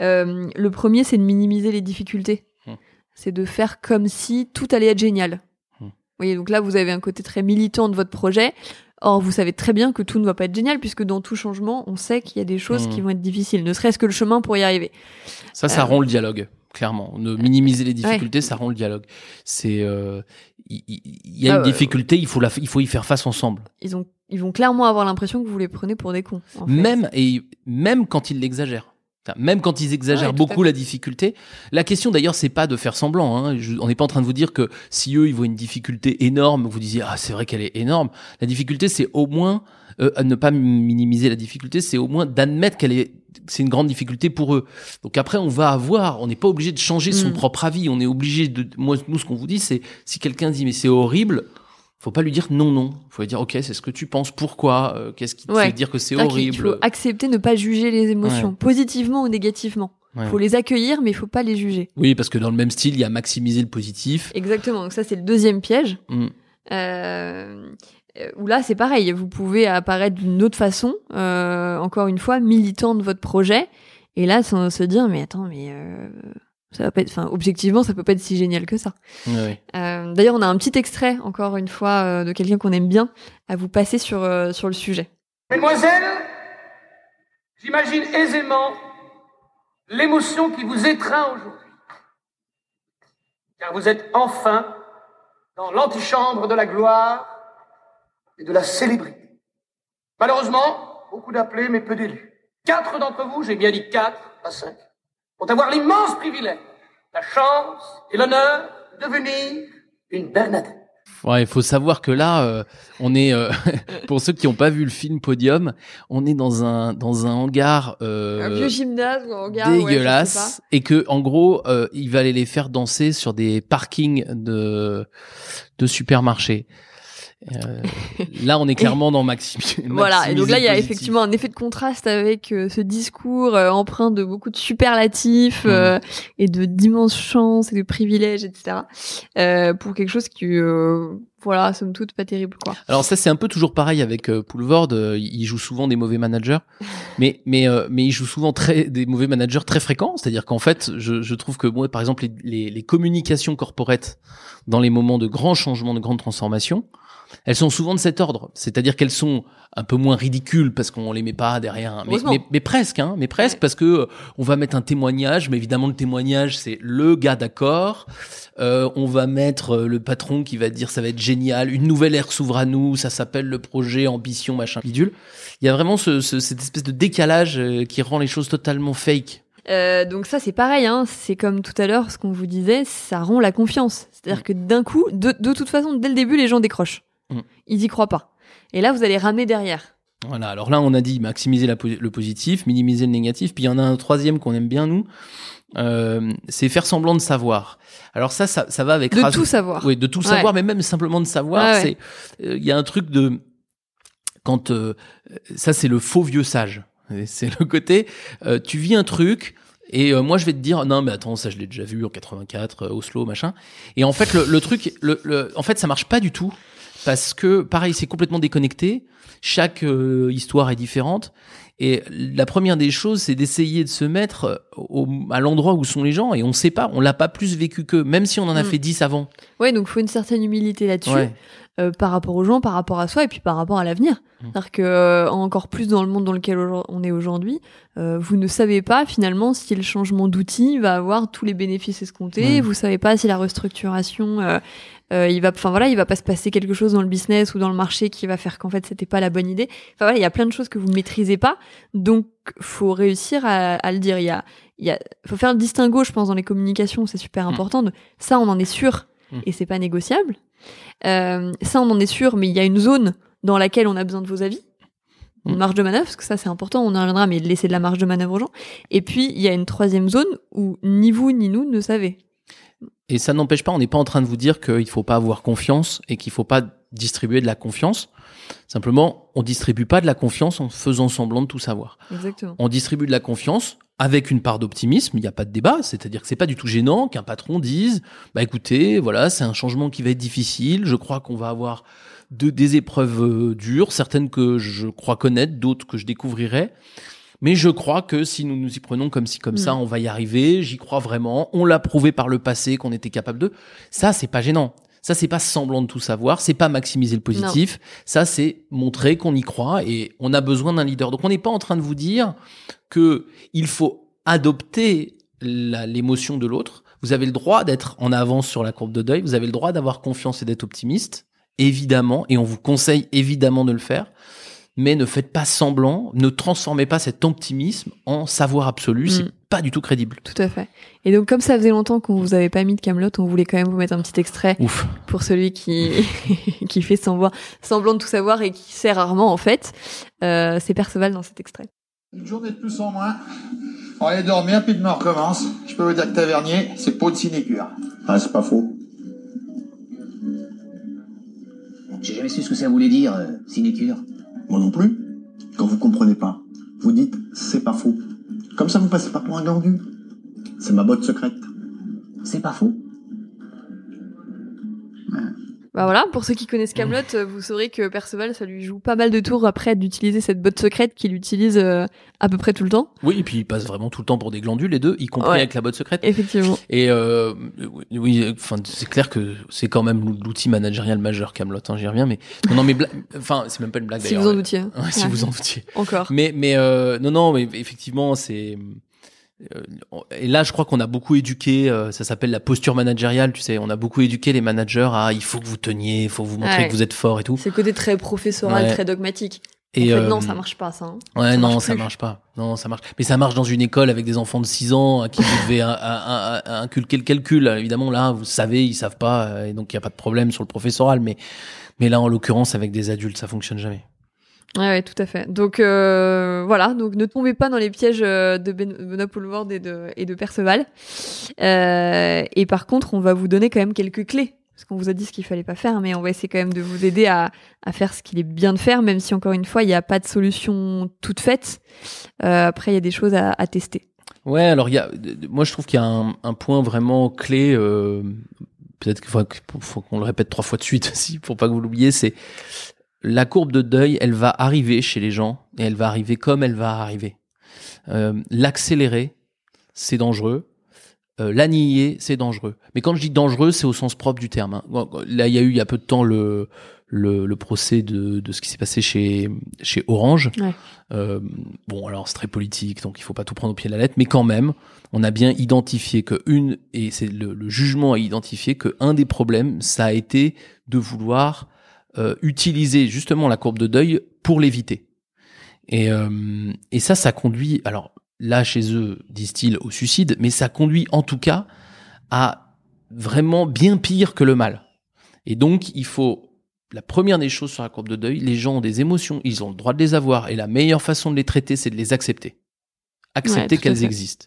[0.00, 2.46] Euh, le premier, c'est de minimiser les difficultés.
[2.66, 2.74] Mm.
[3.14, 5.42] C'est de faire comme si tout allait être génial.
[5.80, 5.84] Mm.
[5.86, 8.54] Vous voyez, donc là, vous avez un côté très militant de votre projet.
[9.02, 11.36] Or, vous savez très bien que tout ne va pas être génial, puisque dans tout
[11.36, 12.90] changement, on sait qu'il y a des choses Mm.
[12.90, 14.90] qui vont être difficiles, ne serait-ce que le chemin pour y arriver.
[15.52, 17.14] Ça, ça Euh, rompt le dialogue, clairement.
[17.18, 19.04] De minimiser les difficultés, ça rompt le dialogue.
[19.44, 20.22] C'est, euh,
[20.68, 20.82] il
[21.26, 23.62] y a Ah une difficulté, il faut la, il faut y faire face ensemble.
[23.82, 26.40] Ils, ont, ils vont clairement avoir l'impression que vous les prenez pour des cons.
[26.58, 26.72] en fait.
[26.72, 28.94] Même et même quand ils l'exagèrent.
[29.36, 31.34] Même quand ils exagèrent Ouais, beaucoup la difficulté.
[31.72, 33.36] La question d'ailleurs, c'est pas de faire semblant.
[33.36, 33.56] Hein.
[33.58, 35.56] Je- on n'est pas en train de vous dire que si eux ils voient une
[35.56, 38.10] difficulté énorme, vous disiez ah c'est vrai qu'elle est énorme.
[38.40, 39.62] La difficulté, c'est au moins
[40.00, 43.12] euh, à ne pas minimiser la difficulté, c'est au moins d'admettre qu'elle est
[43.48, 44.66] c'est une grande difficulté pour eux.
[45.04, 47.32] Donc après, on va avoir, on n'est pas obligé de changer son Mm.
[47.34, 47.88] propre avis.
[47.88, 50.72] On est obligé de, moi, nous, ce qu'on vous dit, c'est si quelqu'un dit mais
[50.72, 51.44] c'est horrible,
[51.98, 52.90] faut pas lui dire non, non.
[53.10, 54.30] Faut lui dire ok, c'est ce que tu penses.
[54.30, 54.94] Pourquoi?
[54.96, 55.66] Euh, Qu'est-ce qui te Ouais.
[55.66, 56.56] fait dire que c'est horrible?
[56.56, 58.54] faut accepter ne pas juger les émotions, Ouais.
[58.58, 59.92] positivement ou négativement.
[60.14, 60.26] Il Ouais.
[60.28, 61.90] faut les accueillir, mais il faut pas les juger.
[61.96, 64.32] Oui, parce que dans le même style, il y a maximiser le positif.
[64.34, 64.82] Exactement.
[64.82, 65.98] Donc ça, c'est le deuxième piège.
[66.08, 66.26] Mm.
[66.72, 67.72] Euh,
[68.18, 69.12] euh, où là, c'est pareil.
[69.12, 73.68] Vous pouvez apparaître d'une autre façon, euh, encore une fois, militant de votre projet.
[74.16, 75.70] Et là, sans se dire, mais attends, mais
[76.76, 78.92] ça va pas être, enfin, objectivement, ça peut pas être si génial que ça.
[79.28, 82.88] Euh, D'ailleurs, on a un petit extrait, encore une fois, euh, de quelqu'un qu'on aime
[82.88, 83.08] bien,
[83.48, 85.10] à vous passer sur, euh, sur le sujet.
[85.48, 86.04] Mesdemoiselles,
[87.56, 88.72] j'imagine aisément
[89.88, 91.70] l'émotion qui vous étreint aujourd'hui.
[93.58, 94.76] Car vous êtes enfin
[95.56, 97.26] dans l'antichambre de la gloire
[98.38, 99.40] et de la célébrité.
[100.20, 102.34] Malheureusement, beaucoup d'appelés, mais peu d'élus.
[102.66, 104.76] Quatre d'entre vous, j'ai bien dit quatre, pas cinq,
[105.38, 106.58] vont avoir l'immense privilège,
[107.14, 108.68] la chance et l'honneur
[108.98, 109.64] de devenir
[110.10, 110.86] une Bernadette.
[111.24, 112.64] Ouais, il faut savoir que là, euh,
[113.00, 113.50] on est euh,
[114.06, 115.72] pour ceux qui n'ont pas vu le film Podium,
[116.10, 119.74] on est dans un dans un hangar euh, un vieux gymnase ou un hangar, ouais,
[119.76, 123.34] je sais dégueulasse et que en gros, euh, il va aller les faire danser sur
[123.34, 125.06] des parkings de
[125.78, 126.66] de supermarchés.
[127.52, 127.82] Euh,
[128.42, 129.86] là, on est clairement dans maximi.
[129.90, 132.80] Voilà, et donc là, il y a effectivement un effet de contraste avec euh, ce
[132.80, 136.00] discours euh, empreint de beaucoup de superlatifs euh,
[136.38, 138.78] et de d'immenses chances et de privilèges, etc.
[139.38, 142.74] euh, pour quelque chose qui euh, voilà, somme toute, pas terrible, quoi.
[142.88, 146.58] Alors ça c'est un peu toujours pareil avec Poulvord, il joue souvent des mauvais managers,
[147.18, 150.58] mais mais euh, mais il joue souvent très des mauvais managers très fréquents, c'est-à-dire qu'en
[150.58, 154.18] fait je, je trouve que moi par exemple les, les, les communications corporates
[154.66, 156.84] dans les moments de grands changements, de grandes transformations,
[157.44, 159.44] elles sont souvent de cet ordre, c'est-à-dire qu'elles sont
[159.78, 162.30] un peu moins ridicules parce qu'on les met pas derrière, mais, Heureusement.
[162.32, 164.06] mais, mais presque, hein, mais presque parce que euh,
[164.38, 168.06] on va mettre un témoignage, mais évidemment le témoignage c'est le gars d'accord,
[168.58, 171.86] euh, on va mettre euh, le patron qui va dire ça va être génial, une
[171.86, 175.12] nouvelle ère s'ouvre à nous, ça s'appelle le projet, ambition, machin, bidule.
[175.60, 178.48] Il y a vraiment ce, ce- cette espèce de décalage euh, qui rend les choses
[178.48, 179.42] totalement fake.
[179.68, 182.84] Euh, donc ça c'est pareil, hein, c'est comme tout à l'heure ce qu'on vous disait,
[182.86, 184.06] ça rompt la confiance.
[184.12, 187.02] C'est-à-dire que d'un coup, de, de toute façon, dès le début, les gens décrochent.
[187.30, 187.40] Mm.
[187.66, 188.34] Ils y croient pas.
[188.72, 189.94] Et là, vous allez ramer derrière.
[190.26, 193.66] Voilà, alors là on a dit maximiser la le positif, minimiser le négatif, puis il
[193.66, 195.06] y en a un troisième qu'on aime bien nous,
[195.76, 197.78] euh, c'est faire semblant de savoir.
[198.14, 199.84] Alors ça, ça, ça va avec De tout savoir.
[199.84, 200.24] Oui, de tout Ouais.
[200.24, 201.80] savoir, mais même simplement de savoir, ouais.
[201.82, 203.40] c'est euh, il y a un truc de
[204.42, 204.94] quand euh,
[205.54, 206.82] ça c'est le faux vieux sage.
[207.26, 208.06] C'est le côté
[208.46, 209.54] euh, tu vis un truc
[209.90, 212.04] et euh, moi je vais te dire non mais attends ça je l'ai déjà vu
[212.04, 213.54] en 84 euh, Oslo machin
[213.96, 216.52] et en fait le, le truc le, le- en fait ça marche pas du tout
[217.06, 219.06] parce que pareil c'est complètement déconnecté
[219.40, 221.32] chaque euh, histoire est différente
[221.78, 225.84] et la première des choses c'est d'essayer de se mettre euh, au, à l'endroit où
[225.84, 228.40] sont les gens et on sait pas on l'a pas plus vécu qu'eux même si
[228.40, 228.66] on en a Mm.
[228.66, 229.28] fait 10 avant
[229.60, 231.10] Ouais, donc faut une certaine humilité là-dessus.
[231.10, 231.32] Ouais.
[231.78, 234.14] euh, par rapport aux gens, par rapport à soi et puis par rapport à l'avenir.
[234.14, 234.44] Mm.
[234.46, 237.60] C'est-à-dire que euh, encore plus dans le monde dans lequel on est aujourd'hui,
[237.98, 242.00] euh, vous ne savez pas finalement si le changement d'outil va avoir tous les bénéfices
[242.00, 242.62] escomptés.
[242.62, 242.64] Mm.
[242.64, 244.40] Vous savez pas si la restructuration,
[245.12, 247.54] euh, il va, enfin voilà, il va pas se passer quelque chose dans le business
[247.54, 249.68] ou dans le marché qui va faire qu'en fait c'était pas la bonne idée.
[249.94, 251.58] Enfin voilà, il y a plein de choses que vous maîtrisez pas,
[251.94, 252.26] donc
[252.60, 254.18] faut réussir à, à le dire.
[254.18, 254.44] Il y a,
[254.78, 257.54] il y a, faut faire le distinguo, je pense, dans les communications, c'est super Mm.
[257.54, 257.82] important.
[257.84, 259.38] de- ça, on en est sûr Mm.
[259.46, 260.36] et c'est pas négociable.
[261.04, 263.96] Euh, ça, on en est sûr, mais il y a une zone dans laquelle on
[263.96, 264.60] a besoin de vos avis.
[265.44, 265.58] Une Mm.
[265.58, 267.78] marge de manœuvre, parce que ça c'est important, on y reviendra, mais laisser de la
[267.80, 268.50] marge de manœuvre aux gens.
[268.90, 272.18] Et puis, il y a une troisième zone où ni vous ni nous ne savez.
[273.08, 275.16] Et ça n'empêche pas, on n'est pas en train de vous dire qu'il faut pas
[275.16, 278.08] avoir confiance et qu'il faut pas distribuer de la confiance.
[278.66, 281.98] Simplement, on distribue pas de la confiance en faisant semblant de tout savoir.
[282.10, 282.56] Exactement.
[282.58, 285.78] On distribue de la confiance avec une part d'optimisme, il n'y a pas de débat,
[285.82, 288.02] c'est-à-dire que c'est pas du tout gênant qu'un patron dise
[288.34, 291.82] bah écoutez, voilà, c'est un changement qui va être difficile, je crois qu'on va avoir
[292.30, 296.72] de, des épreuves euh, dures, certaines que je crois connaître, d'autres que je découvrirai.
[297.40, 299.78] Mais je crois que si nous nous y prenons comme ci comme ça, Mm.
[299.78, 300.62] on va y arriver.
[300.62, 301.48] J'y crois vraiment.
[301.52, 303.52] On l'a prouvé par le passé qu'on était capable de.
[303.90, 304.74] Ça, c'est pas gênant.
[305.02, 306.40] Ça, c'est pas semblant de tout savoir.
[306.40, 307.78] C'est pas maximiser le positif.
[308.04, 311.10] Ça, c'est montrer qu'on y croit et on a besoin d'un leader.
[311.12, 312.34] Donc, on n'est pas en train de vous dire
[312.90, 316.82] que il faut adopter l'émotion de l'autre.
[317.02, 319.20] Vous avez le droit d'être en avance sur la courbe de deuil.
[319.20, 321.26] Vous avez le droit d'avoir confiance et d'être optimiste,
[321.58, 322.24] évidemment.
[322.28, 324.10] Et on vous conseille évidemment de le faire.
[324.78, 329.08] Mais ne faites pas semblant, ne transformez pas cet optimisme en savoir absolu.
[329.08, 329.30] C'est Mm.
[329.48, 330.16] pas du tout crédible.
[330.22, 330.68] Tout à fait.
[331.04, 333.44] Et donc, comme ça faisait longtemps qu'on vous avait pas mis de Camelot, on voulait
[333.46, 334.86] quand même vous mettre un petit extrait Ouf.
[335.06, 335.90] pour celui qui
[336.68, 337.30] qui fait semblant,
[337.62, 339.72] semblant de tout savoir et qui sait rarement en fait.
[340.22, 341.64] Euh, c'est Perceval dans cet extrait.
[342.12, 343.16] Une journée de plus en moins.
[344.00, 345.44] On va aller dormir, puis demain on recommence.
[345.66, 347.66] Je peux vous dire que Tavernier, c'est pas de sinécure.
[348.08, 348.72] Ah, c'est pas faux.
[352.02, 353.96] J'ai jamais su ce que ça voulait dire, euh, sinécure.
[354.48, 354.96] Moi non plus.
[355.56, 356.40] Quand vous comprenez pas,
[356.80, 357.96] vous dites c'est pas faux.
[358.56, 359.78] Comme ça, vous passez pas pour un glandu.
[360.58, 361.34] C'est ma botte secrète.
[362.24, 362.74] C'est pas faux.
[365.76, 368.96] Bah voilà, pour ceux qui connaissent Camelot, vous saurez que Perceval, ça lui joue pas
[368.96, 371.84] mal de tours après d'utiliser cette botte secrète qu'il utilise euh,
[372.18, 372.88] à peu près tout le temps.
[373.02, 375.04] Oui, et puis ils passent vraiment tout le temps pour des glandules, les deux, y
[375.06, 375.36] compris Ouais.
[375.36, 376.00] avec la botte secrète.
[376.02, 376.58] Effectivement.
[376.70, 377.34] Et euh,
[377.90, 381.58] oui, enfin, c'est clair que c'est quand même l'outil managérial majeur Camelot.
[381.68, 382.18] Hein, J'y reviens, mais
[382.48, 382.74] non, non, mais
[383.14, 384.22] enfin, c'est même pas une blague Si d'ailleurs.
[384.22, 384.60] vous en doutiez.
[384.60, 385.62] Ouais, si vous en doutiez.
[385.74, 386.06] Encore.
[386.10, 388.62] Mais mais euh, non non mais effectivement c'est euh,
[390.10, 393.42] et là je crois qu'on a beaucoup éduqué euh, ça s'appelle la posture managériale tu
[393.42, 396.24] sais on a beaucoup éduqué les managers à il faut que vous teniez il faut
[396.24, 396.68] vous montrez Ouais.
[396.68, 398.72] que vous êtes fort et tout C'est le côté très professoral, Ouais.
[398.72, 399.42] très dogmatique.
[399.74, 400.86] et en fait, euh, non, ça marche pas, ça.
[400.86, 400.98] hein.
[401.16, 403.60] ouais Ça non marche ça marche pas non ça marche mais ça marche dans une
[403.60, 407.90] école avec des enfants de 6 ans à qui vous devez inculquer le calcul évidemment
[407.90, 410.32] là vous savez ils savent pas euh, et donc il y a pas de problème
[410.32, 411.16] sur le professoral mais
[411.78, 413.84] mais là en l'occurrence avec des adultes ça fonctionne jamais
[414.56, 415.30] Ouais, ouais, tout à fait.
[415.30, 419.58] Donc euh, voilà, donc ne tombez pas dans les pièges euh, de ben Benoît et
[419.58, 420.66] de, et de Perceval.
[421.40, 424.34] Euh, et par contre, on va vous donner quand même quelques clés.
[424.54, 426.38] Parce qu'on vous a dit ce qu'il fallait pas faire, mais on va essayer quand
[426.38, 427.30] même de vous aider à,
[427.66, 429.74] à faire ce qu'il est bien de faire, même si encore une fois, il n'y
[429.74, 431.60] a pas de solution toute faite.
[432.20, 433.82] Après, il y a des choses à, à tester.
[434.24, 434.88] Ouais, alors y a,
[435.28, 437.54] moi je trouve qu'il y a un, point vraiment clé,
[438.80, 439.26] peut-être qu'il faut,
[439.60, 442.14] faut qu'on le répète trois fois de suite aussi pour pas que vous l'oubliez, c'est
[443.06, 446.42] la courbe de deuil, elle va arriver chez les gens et elle va arriver comme
[446.42, 447.16] elle va arriver.
[447.88, 449.14] Euh, L'accélérer,
[449.74, 450.48] c'est dangereux.
[451.20, 452.56] Euh, la nier, c'est dangereux.
[452.74, 454.54] Mais quand je dis dangereux, c'est au sens propre du terme.
[454.54, 454.88] hein.
[455.06, 456.48] Là, il y a eu il y a peu de temps le
[456.88, 459.28] le, le procès de, de ce qui s'est passé chez
[459.62, 460.30] chez Orange.
[460.38, 460.54] Ouais.
[460.92, 461.20] Euh,
[461.68, 463.80] bon, alors c'est très politique, donc il faut pas tout prendre au pied de la
[463.80, 464.52] lettre, mais quand même,
[464.92, 468.94] on a bien identifié que une et c'est le, le jugement a identifié que un
[468.94, 470.34] des problèmes, ça a été
[470.68, 471.48] de vouloir
[472.22, 474.86] utiliser justement la courbe de deuil pour l'éviter.
[475.68, 480.48] Et, euh, et ça, ça conduit, alors là chez eux, disent-ils, au suicide, mais ça
[480.48, 481.46] conduit en tout cas
[482.10, 482.54] à
[482.90, 484.62] vraiment bien pire que le mal.
[485.26, 486.30] Et donc, il faut,
[486.72, 489.42] la première des choses sur la courbe de deuil, les gens ont des émotions, ils
[489.42, 491.76] ont le droit de les avoir, et la meilleure façon de les traiter, c'est de
[491.76, 492.38] les accepter.
[493.14, 494.26] Accepter qu'elles existent.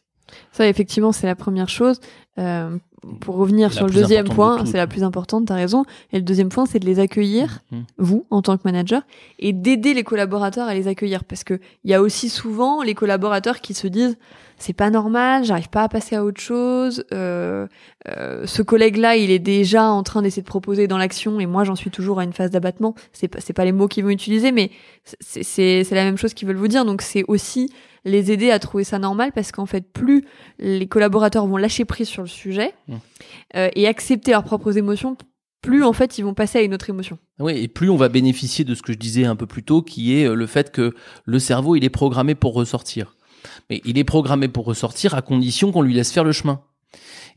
[0.52, 2.02] Ça, effectivement, c'est la première chose.
[2.40, 2.78] Euh,
[3.22, 5.86] pour revenir La sur le deuxième de point, c'est la plus importante, t'as raison.
[6.12, 7.84] Et le deuxième point, c'est de les accueillir, Mhm.
[7.98, 9.04] vous, en tant que manager,
[9.40, 11.24] et d'aider les collaborateurs à les accueillir.
[11.24, 14.18] Parce que il y a aussi souvent les collaborateurs qui se disent,
[14.58, 17.68] c'est pas normal, j'arrive pas à passer à autre chose, euh,
[18.10, 21.64] euh, ce collègue-là, il est déjà en train d'essayer de proposer dans l'action, et moi,
[21.64, 22.96] j'en suis toujours à une phase d'abattement.
[23.14, 24.72] C'est pas, pas les mots qu'ils vont utiliser, mais
[25.22, 26.84] c'est la même chose qu'ils veulent vous dire.
[26.84, 27.72] Donc, c'est aussi
[28.06, 30.26] les aider à trouver ça normal parce qu'en fait, plus
[30.58, 32.96] les collaborateurs vont lâcher prise sur le sujet Mm.
[33.56, 35.18] euh, et accepter leurs propres émotions,
[35.62, 37.18] plus en fait ils vont passer à une autre émotion.
[37.40, 39.82] Oui, et plus on va bénéficier de ce que je disais un peu plus tôt,
[39.82, 40.94] qui est euh, le fait que
[41.26, 43.16] le cerveau, il est programmé pour ressortir.
[43.70, 46.62] Mais il est programmé pour ressortir à condition qu'on lui laisse faire le chemin.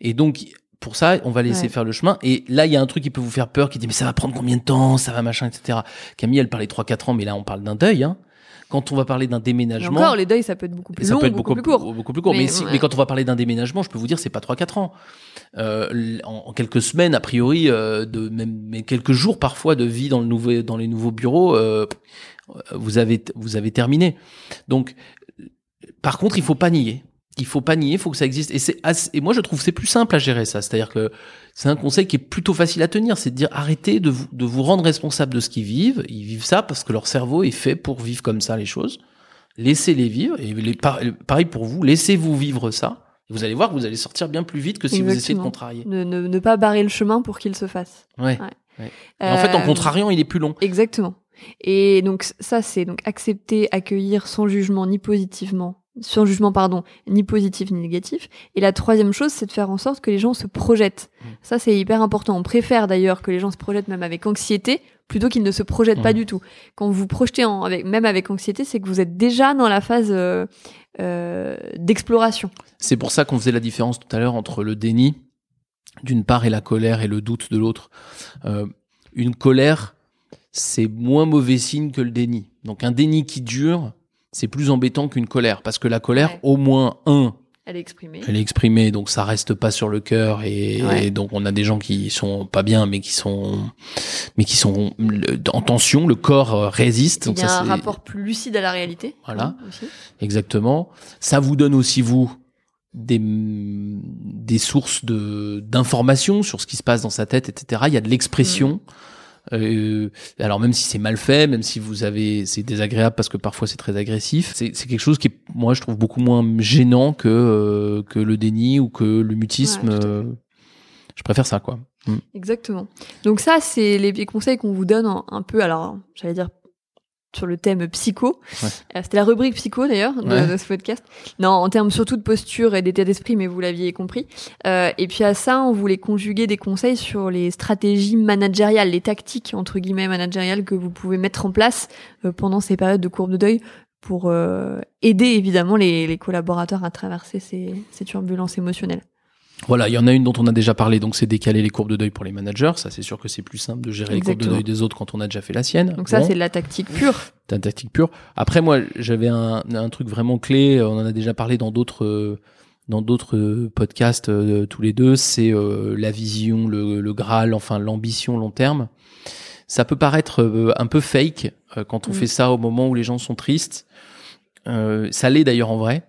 [0.00, 0.44] Et donc,
[0.80, 1.68] pour ça, on va laisser Ouais.
[1.68, 2.18] faire le chemin.
[2.22, 3.92] Et là, il y a un truc qui peut vous faire peur, qui dit, mais
[3.92, 5.78] ça va prendre combien de temps, ça va machin, etc.
[6.16, 8.16] Camille, elle parlait 3-4 ans, mais là, on parle d'un deuil, hein.
[8.72, 10.00] Quand on va parler d'un Et déménagement.
[10.00, 11.62] encore, les deuils ça peut être beaucoup plus Et ça long, peut être beaucoup, beaucoup,
[11.62, 11.94] plus court.
[11.94, 12.32] beaucoup plus court.
[12.32, 12.72] Mais, Mais, si- ouais.
[12.72, 14.92] mais quand on va parler d'un déménagement, je peux vous dire, c'est pas 3-4 ans.
[15.58, 19.84] Euh, en, en quelques semaines, a priori, euh, de même mais quelques jours parfois de
[19.84, 21.86] vie dans le nouveau, dans les nouveaux bureaux, euh,
[22.74, 24.16] vous avez, vous avez terminé.
[24.68, 24.94] Donc,
[26.00, 27.04] par contre, il faut pas nier.
[27.38, 28.50] Il faut pas nier, il faut que ça existe.
[28.50, 28.78] Et c'est
[29.12, 30.60] et moi je trouve que c'est plus simple à gérer ça.
[30.60, 31.10] C'est-à-dire que
[31.54, 34.26] c'est un conseil qui est plutôt facile à tenir, c'est de dire arrêtez de vous,
[34.32, 36.04] de vous rendre responsable de ce qu'ils vivent.
[36.08, 38.98] Ils vivent ça parce que leur cerveau est fait pour vivre comme ça les choses.
[39.56, 40.38] Laissez-les vivre.
[40.40, 43.04] Et les, pareil pour vous, laissez-vous vivre ça.
[43.28, 45.42] Vous allez voir que vous allez sortir bien plus vite que si vous essayez de
[45.42, 45.84] contrarier.
[45.86, 48.06] Ne, ne, ne pas barrer le chemin pour qu'il se fasse.
[48.18, 48.38] Ouais.
[48.38, 48.48] Ouais.
[48.78, 48.92] ouais.
[49.20, 50.54] Et en fait, en Euh, contrariant, il est plus long.
[50.60, 51.14] Exactement.
[51.62, 57.22] Et donc ça, c'est donc accepter, accueillir sans jugement ni positivement, sans jugement pardon, ni
[57.22, 58.28] positif ni négatif.
[58.54, 61.10] Et la troisième chose, c'est de faire en sorte que les gens se projettent.
[61.20, 61.28] Mm.
[61.42, 62.36] Ça, c'est hyper important.
[62.36, 65.62] On préfère d'ailleurs que les gens se projettent même avec anxiété plutôt qu'ils ne se
[65.62, 66.16] projettent pas Mm.
[66.16, 66.40] du tout.
[66.74, 69.68] Quand vous vous projetez en, avec, même avec anxiété, c'est que vous êtes déjà dans
[69.68, 70.46] la phase euh,
[71.00, 72.50] euh, d'exploration.
[72.78, 75.14] C'est pour ça qu'on faisait la différence tout à l'heure entre le déni
[76.02, 77.90] d'une part et la colère et le doute de l'autre.
[78.46, 78.66] Euh,
[79.12, 79.94] une colère,
[80.52, 82.48] c'est moins mauvais signe que le déni.
[82.64, 83.92] Donc un déni qui dure,
[84.32, 86.40] c'est plus embêtant qu'une colère parce que la colère, Ouais.
[86.42, 88.20] au moins un, Elle est exprimée.
[88.26, 91.06] elle est exprimée, donc ça reste pas sur le cœur et, Ouais.
[91.06, 93.58] et donc on a des gens qui sont pas bien, mais qui sont,
[94.36, 94.94] mais qui sont
[95.52, 96.06] en tension.
[96.08, 97.26] Le corps euh, résiste.
[97.26, 99.14] Il Donc y a ça, un rapport plus lucide à la réalité.
[99.26, 99.44] Voilà.
[99.44, 99.84] hein, aussi.
[100.20, 100.88] Exactement.
[101.20, 102.34] Ça vous donne aussi vous
[102.94, 107.82] des des sources de d'informations sur ce qui se passe dans sa tête, etc.
[107.86, 108.80] Il y a de l'expression.
[109.52, 113.36] Euh, alors même si c'est mal fait, même si vous avez, c'est désagréable parce que
[113.36, 114.52] parfois c'est très agressif.
[114.54, 118.36] C'est quelque chose qui est, moi je trouve beaucoup moins gênant que euh, que le
[118.36, 119.88] déni ou que le mutisme.
[119.88, 120.24] Ouais, euh,
[121.16, 121.80] je préfère ça quoi.
[122.06, 122.16] Mm.
[122.34, 122.86] Exactement.
[123.24, 126.48] Donc ça, c'est les les conseils qu'on vous donne un, un peu, alors j'allais dire
[127.34, 128.40] sur le thème psycho.
[128.62, 128.68] Ouais.
[128.96, 130.46] Euh, C'était la rubrique psycho d'ailleurs de, Ouais.
[130.46, 131.02] de ce podcast.
[131.38, 134.26] Non, en termes surtout de posture et d'état d'esprit, mais vous l'aviez compris.
[134.66, 139.00] Euh, et puis à ça, on voulait conjuguer des conseils sur les stratégies managériales, les
[139.00, 141.88] tactiques entre guillemets managériales que vous pouvez mettre en place
[142.24, 143.60] euh, pendant ces périodes de courbe de deuil
[144.00, 149.02] pour euh, aider évidemment les, les collaborateurs à traverser ces, ces turbulences émotionnelles.
[149.68, 151.70] Voilà, il y en a une dont on a déjà parlé, donc c'est décaler les
[151.70, 152.72] courbes de deuil pour les managers.
[152.76, 154.96] Ça, c'est sûr que c'est plus simple de gérer les courbes de deuil des autres
[154.96, 155.94] quand on a déjà fait la sienne.
[155.96, 156.26] Donc ça, Bon.
[156.26, 157.14] c'est de la tactique pure.
[157.48, 158.10] C'est une tactique pure.
[158.34, 160.82] Après, moi, j'avais un, un truc vraiment clé.
[160.82, 162.40] On en a déjà parlé dans d'autres euh,
[162.88, 165.14] dans d'autres podcasts euh, tous les deux.
[165.14, 168.88] C'est euh, la vision, le, le Graal, enfin l'ambition long terme.
[169.68, 171.52] Ça peut paraître euh, un peu fake
[171.88, 172.14] quand on Mm.
[172.14, 173.86] fait ça au moment où les gens sont tristes.
[174.66, 176.02] Ça l'est d'ailleurs en vrai.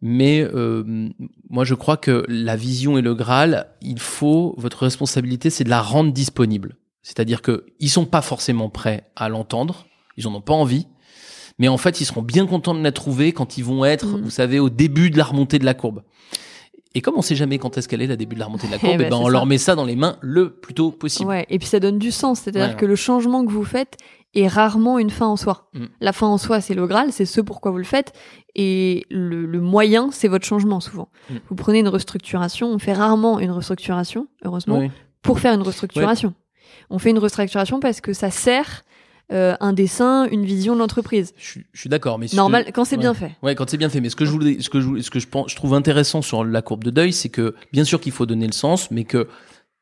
[0.00, 1.08] Mais euh,
[1.50, 5.70] moi, je crois que la vision et le Graal, il faut votre responsabilité, c'est de
[5.70, 6.76] la rendre disponible.
[7.02, 9.86] C'est-à-dire que ils sont pas forcément prêts à l'entendre,
[10.16, 10.86] ils en ont pas envie,
[11.58, 14.20] mais en fait, ils seront bien contents de la trouver quand ils vont être, Mhm.
[14.22, 16.02] vous savez, au début de la remontée de la courbe.
[16.94, 18.72] Et comme on sait jamais quand est-ce qu'elle est la début de la remontée de
[18.72, 19.30] la Eh courbe, ben, eh ben, on ça.
[19.30, 21.28] leur met ça dans les mains le plus tôt possible.
[21.30, 22.76] Ouais, et puis ça donne du sens, c'est-à-dire Ouais.
[22.76, 23.96] que le changement que vous faites
[24.34, 25.68] est rarement une fin en soi.
[25.74, 25.84] Mm.
[26.00, 28.12] La fin en soi, c'est le Graal, c'est ce pourquoi vous le faites,
[28.54, 31.08] et le, le moyen, c'est votre changement souvent.
[31.30, 31.34] Mm.
[31.48, 34.90] Vous prenez une restructuration, on fait rarement une restructuration, heureusement, Oui.
[35.22, 36.34] pour faire une restructuration.
[36.90, 38.84] On fait une restructuration parce que ça sert
[39.32, 41.32] euh, un dessin, une vision de l'entreprise.
[41.38, 43.00] Je, suis- je suis d'accord, mais ce Normal, quand c'est ouais.
[43.00, 43.32] bien fait.
[43.42, 44.00] Ouais, quand c'est bien fait.
[44.00, 45.72] Mais ce que je voulais, ce que je, voulais- ce que je pense, je trouve
[45.72, 48.90] intéressant sur la courbe de deuil, c'est que bien sûr qu'il faut donner le sens,
[48.90, 49.28] mais que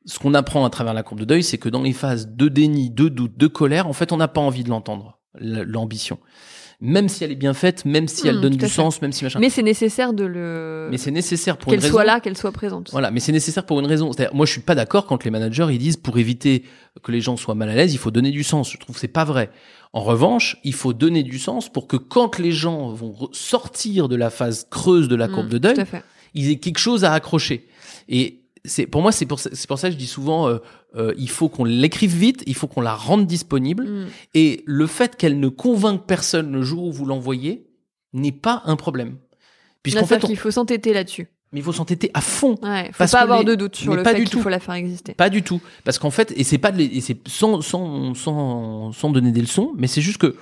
[0.07, 2.49] ce qu'on apprend à travers la courbe de deuil, c'est que dans les phases de
[2.49, 6.19] déni, de doute, de colère, en fait, on n'a pas envie de l'entendre, l'ambition.
[6.83, 9.23] Même si elle est bien faite, même si elle Mm, donne du sens, même si
[9.25, 9.39] machin.
[9.39, 10.89] Mais c'est nécessaire de le.
[10.91, 12.91] Mais c'est nécessaire pour une qu'elle soit là, qu'elle soit présente.
[12.91, 14.11] Voilà, mais c'est nécessaire pour une raison.
[14.13, 16.65] C'est-à-dire, moi, je suis pas d'accord quand les managers ils disent pour éviter
[17.03, 18.73] que les gens soient mal à l'aise, il faut donner du sens.
[18.73, 19.51] Je trouve que c'est pas vrai.
[19.93, 24.17] En revanche, il faut donner du sens pour que quand les gens vont sortir de
[24.17, 25.77] la phase creuse de la courbe Mm, de deuil,
[26.33, 27.69] ils aient quelque chose à accrocher.
[28.09, 30.59] Et c'est pour moi, c'est pour ça, c'est pour ça que je dis souvent, euh,
[30.97, 33.85] euh, il faut qu'on l'écrive vite, il faut qu'on la rende disponible.
[33.85, 34.07] Mm.
[34.35, 37.67] Et le fait qu'elle ne convainque personne le jour où vous l'envoyez
[38.13, 39.17] n'est pas un problème.
[39.83, 41.29] Puisqu'en fait, on- qu'il faut s'entêter là-dessus.
[41.53, 42.57] mais il faut s'entêter à fond.
[42.63, 44.49] Ouais, faut Parce pas avoir les- de doute sur mais le pas fait qu'il faut
[44.49, 45.15] la faire exister.
[45.15, 45.61] Pas du tout.
[45.85, 49.33] Parce qu'en fait, et c'est pas de les- et c'est sans, sans, sans, sans donner
[49.33, 50.37] des leçons, mais c'est juste que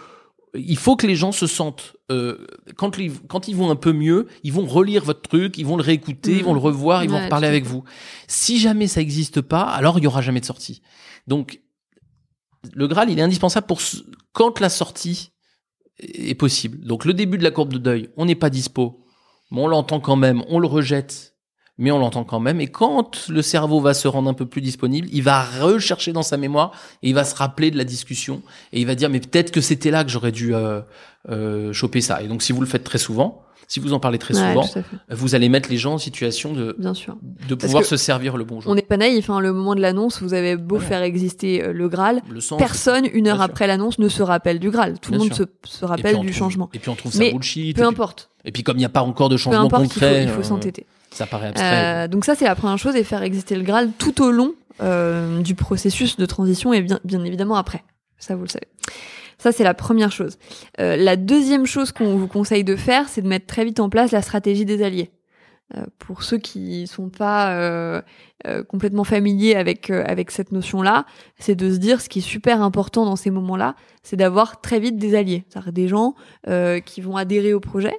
[0.54, 2.46] il faut que les gens se sentent, euh,
[2.76, 6.32] quand, ils vont un peu mieux, ils vont relire votre truc, ils vont le réécouter,
[6.38, 7.84] ils vont le revoir, ils vont reparler avec vous.
[8.26, 10.80] Si jamais ça n'existe pas, alors il y aura jamais de sortie.
[11.26, 11.60] Donc,
[12.74, 13.98] le Graal, il est indispensable pour ce-
[14.32, 15.30] quand la sortie
[16.00, 16.84] est possible.
[16.86, 19.04] Donc, le début de la courbe de deuil, on n'est pas dispo,
[19.50, 21.34] mais on l'entend quand même, on le rejette,
[21.78, 22.60] mais on l'entend quand même.
[22.60, 26.22] Et quand le cerveau va se rendre un peu plus disponible, il va rechercher dans
[26.22, 26.72] sa mémoire
[27.02, 29.60] et il va se rappeler de la discussion et il va dire mais peut-être que
[29.60, 30.80] c'était là que j'aurais dû euh,
[31.30, 32.22] euh, choper ça.
[32.22, 34.66] Et donc, si vous le faites très souvent, si vous en parlez très Ouais, souvent,
[35.10, 37.18] vous allez mettre les gens en situation de, Bien sûr.
[37.48, 38.72] de Parce pouvoir se servir le bon jour.
[38.72, 41.72] On n'est pas naïf, hein, le moment de l'annonce, vous avez beau faire exister euh,
[41.74, 43.44] le Graal, Le sens, personne, une heure sûr.
[43.44, 44.98] après l'annonce, ne se rappelle du Graal.
[44.98, 46.70] Tout le monde se, rappelle du trouve- changement.
[46.72, 47.76] Et puis on trouve ça Mais bullshit.
[47.76, 48.30] peu et puis- importe.
[48.46, 50.22] Et puis comme il n'y a pas encore de Peu changement importe, il faut, concret,
[50.22, 50.86] il faut euh, s'entêter.
[51.10, 52.04] Ça paraît abstrait.
[52.04, 54.54] Euh, donc ça, c'est la première chose, et faire exister le Graal tout au long
[54.80, 57.82] euh, du processus de transition et bien, bien évidemment après.
[58.18, 58.68] Ça, vous le savez.
[59.38, 60.38] Ça, c'est la première chose.
[60.80, 63.88] Euh, la deuxième chose qu'on vous conseille de faire, c'est de mettre très vite en
[63.88, 65.10] place la stratégie des alliés.
[65.76, 68.00] Euh, pour ceux qui sont pas euh,
[68.46, 71.04] euh, complètement familiers avec euh, avec cette notion-là,
[71.38, 74.80] c'est de se dire ce qui est super important dans ces moments-là, c'est d'avoir très
[74.80, 76.14] vite des alliés, c'est-à-dire des gens
[76.48, 77.94] euh, qui vont adhérer au projet.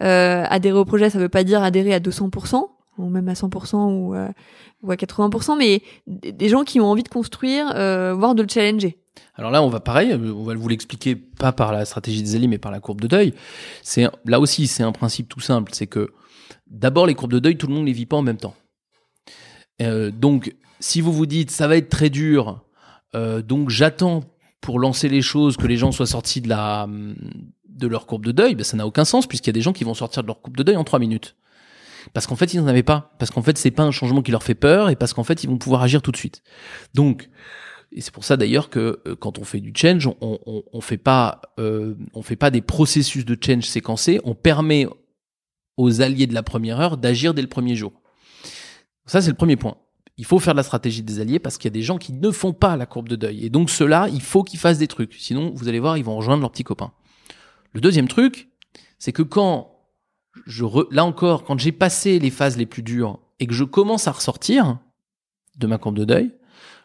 [0.00, 2.62] Euh, adhérer au projet, ça veut pas dire adhérer à 200%
[2.98, 4.28] ou même à 100% ou, euh,
[4.82, 8.48] ou à 80%, mais des gens qui ont envie de construire, euh, voire de le
[8.48, 8.98] challenger.
[9.34, 12.48] Alors là, on va pareil, on va vous l'expliquer pas par la stratégie des alliés,
[12.48, 13.34] mais par la courbe de deuil.
[13.82, 16.10] C'est là aussi, c'est un principe tout simple, c'est que
[16.66, 18.54] d'abord les courbes de deuil, tout le monde les vit pas en même temps.
[19.80, 22.64] Donc, si vous vous dites ça va être très dur,
[23.14, 24.24] donc j'attends
[24.60, 26.88] pour lancer les choses que les gens soient sortis de la
[27.78, 29.72] de leur courbe de deuil, ben, ça n'a aucun sens puisqu'il y a des gens
[29.72, 31.36] qui vont sortir de leur courbe de deuil en trois minutes.
[32.12, 33.14] Parce qu'en fait, ils n'en avaient pas.
[33.18, 35.44] Parce qu'en fait, c'est pas un changement qui leur fait peur et parce qu'en fait,
[35.44, 36.42] ils vont pouvoir agir tout de suite.
[36.94, 37.28] Donc,
[37.92, 40.80] et c'est pour ça d'ailleurs que euh, quand on fait du change, on, on, on
[40.80, 44.20] fait pas, euh, on fait pas des processus de change séquencés.
[44.24, 44.86] On permet
[45.76, 47.92] aux alliés de la première heure d'agir dès le premier jour.
[49.06, 49.76] Ça, c'est le premier point.
[50.18, 52.12] Il faut faire de la stratégie des alliés parce qu'il y a des gens qui
[52.12, 53.46] ne font pas la courbe de deuil.
[53.46, 55.14] Et donc, ceux-là, il faut qu'ils fassent des trucs.
[55.14, 56.92] Sinon, vous allez voir, ils vont rejoindre leurs petits copains.
[57.72, 58.48] Le deuxième truc,
[58.98, 59.74] c'est que quand
[60.46, 64.08] je là encore, quand j'ai passé les phases les plus dures et que je commence
[64.08, 64.78] à ressortir
[65.56, 66.32] de ma courbe de deuil,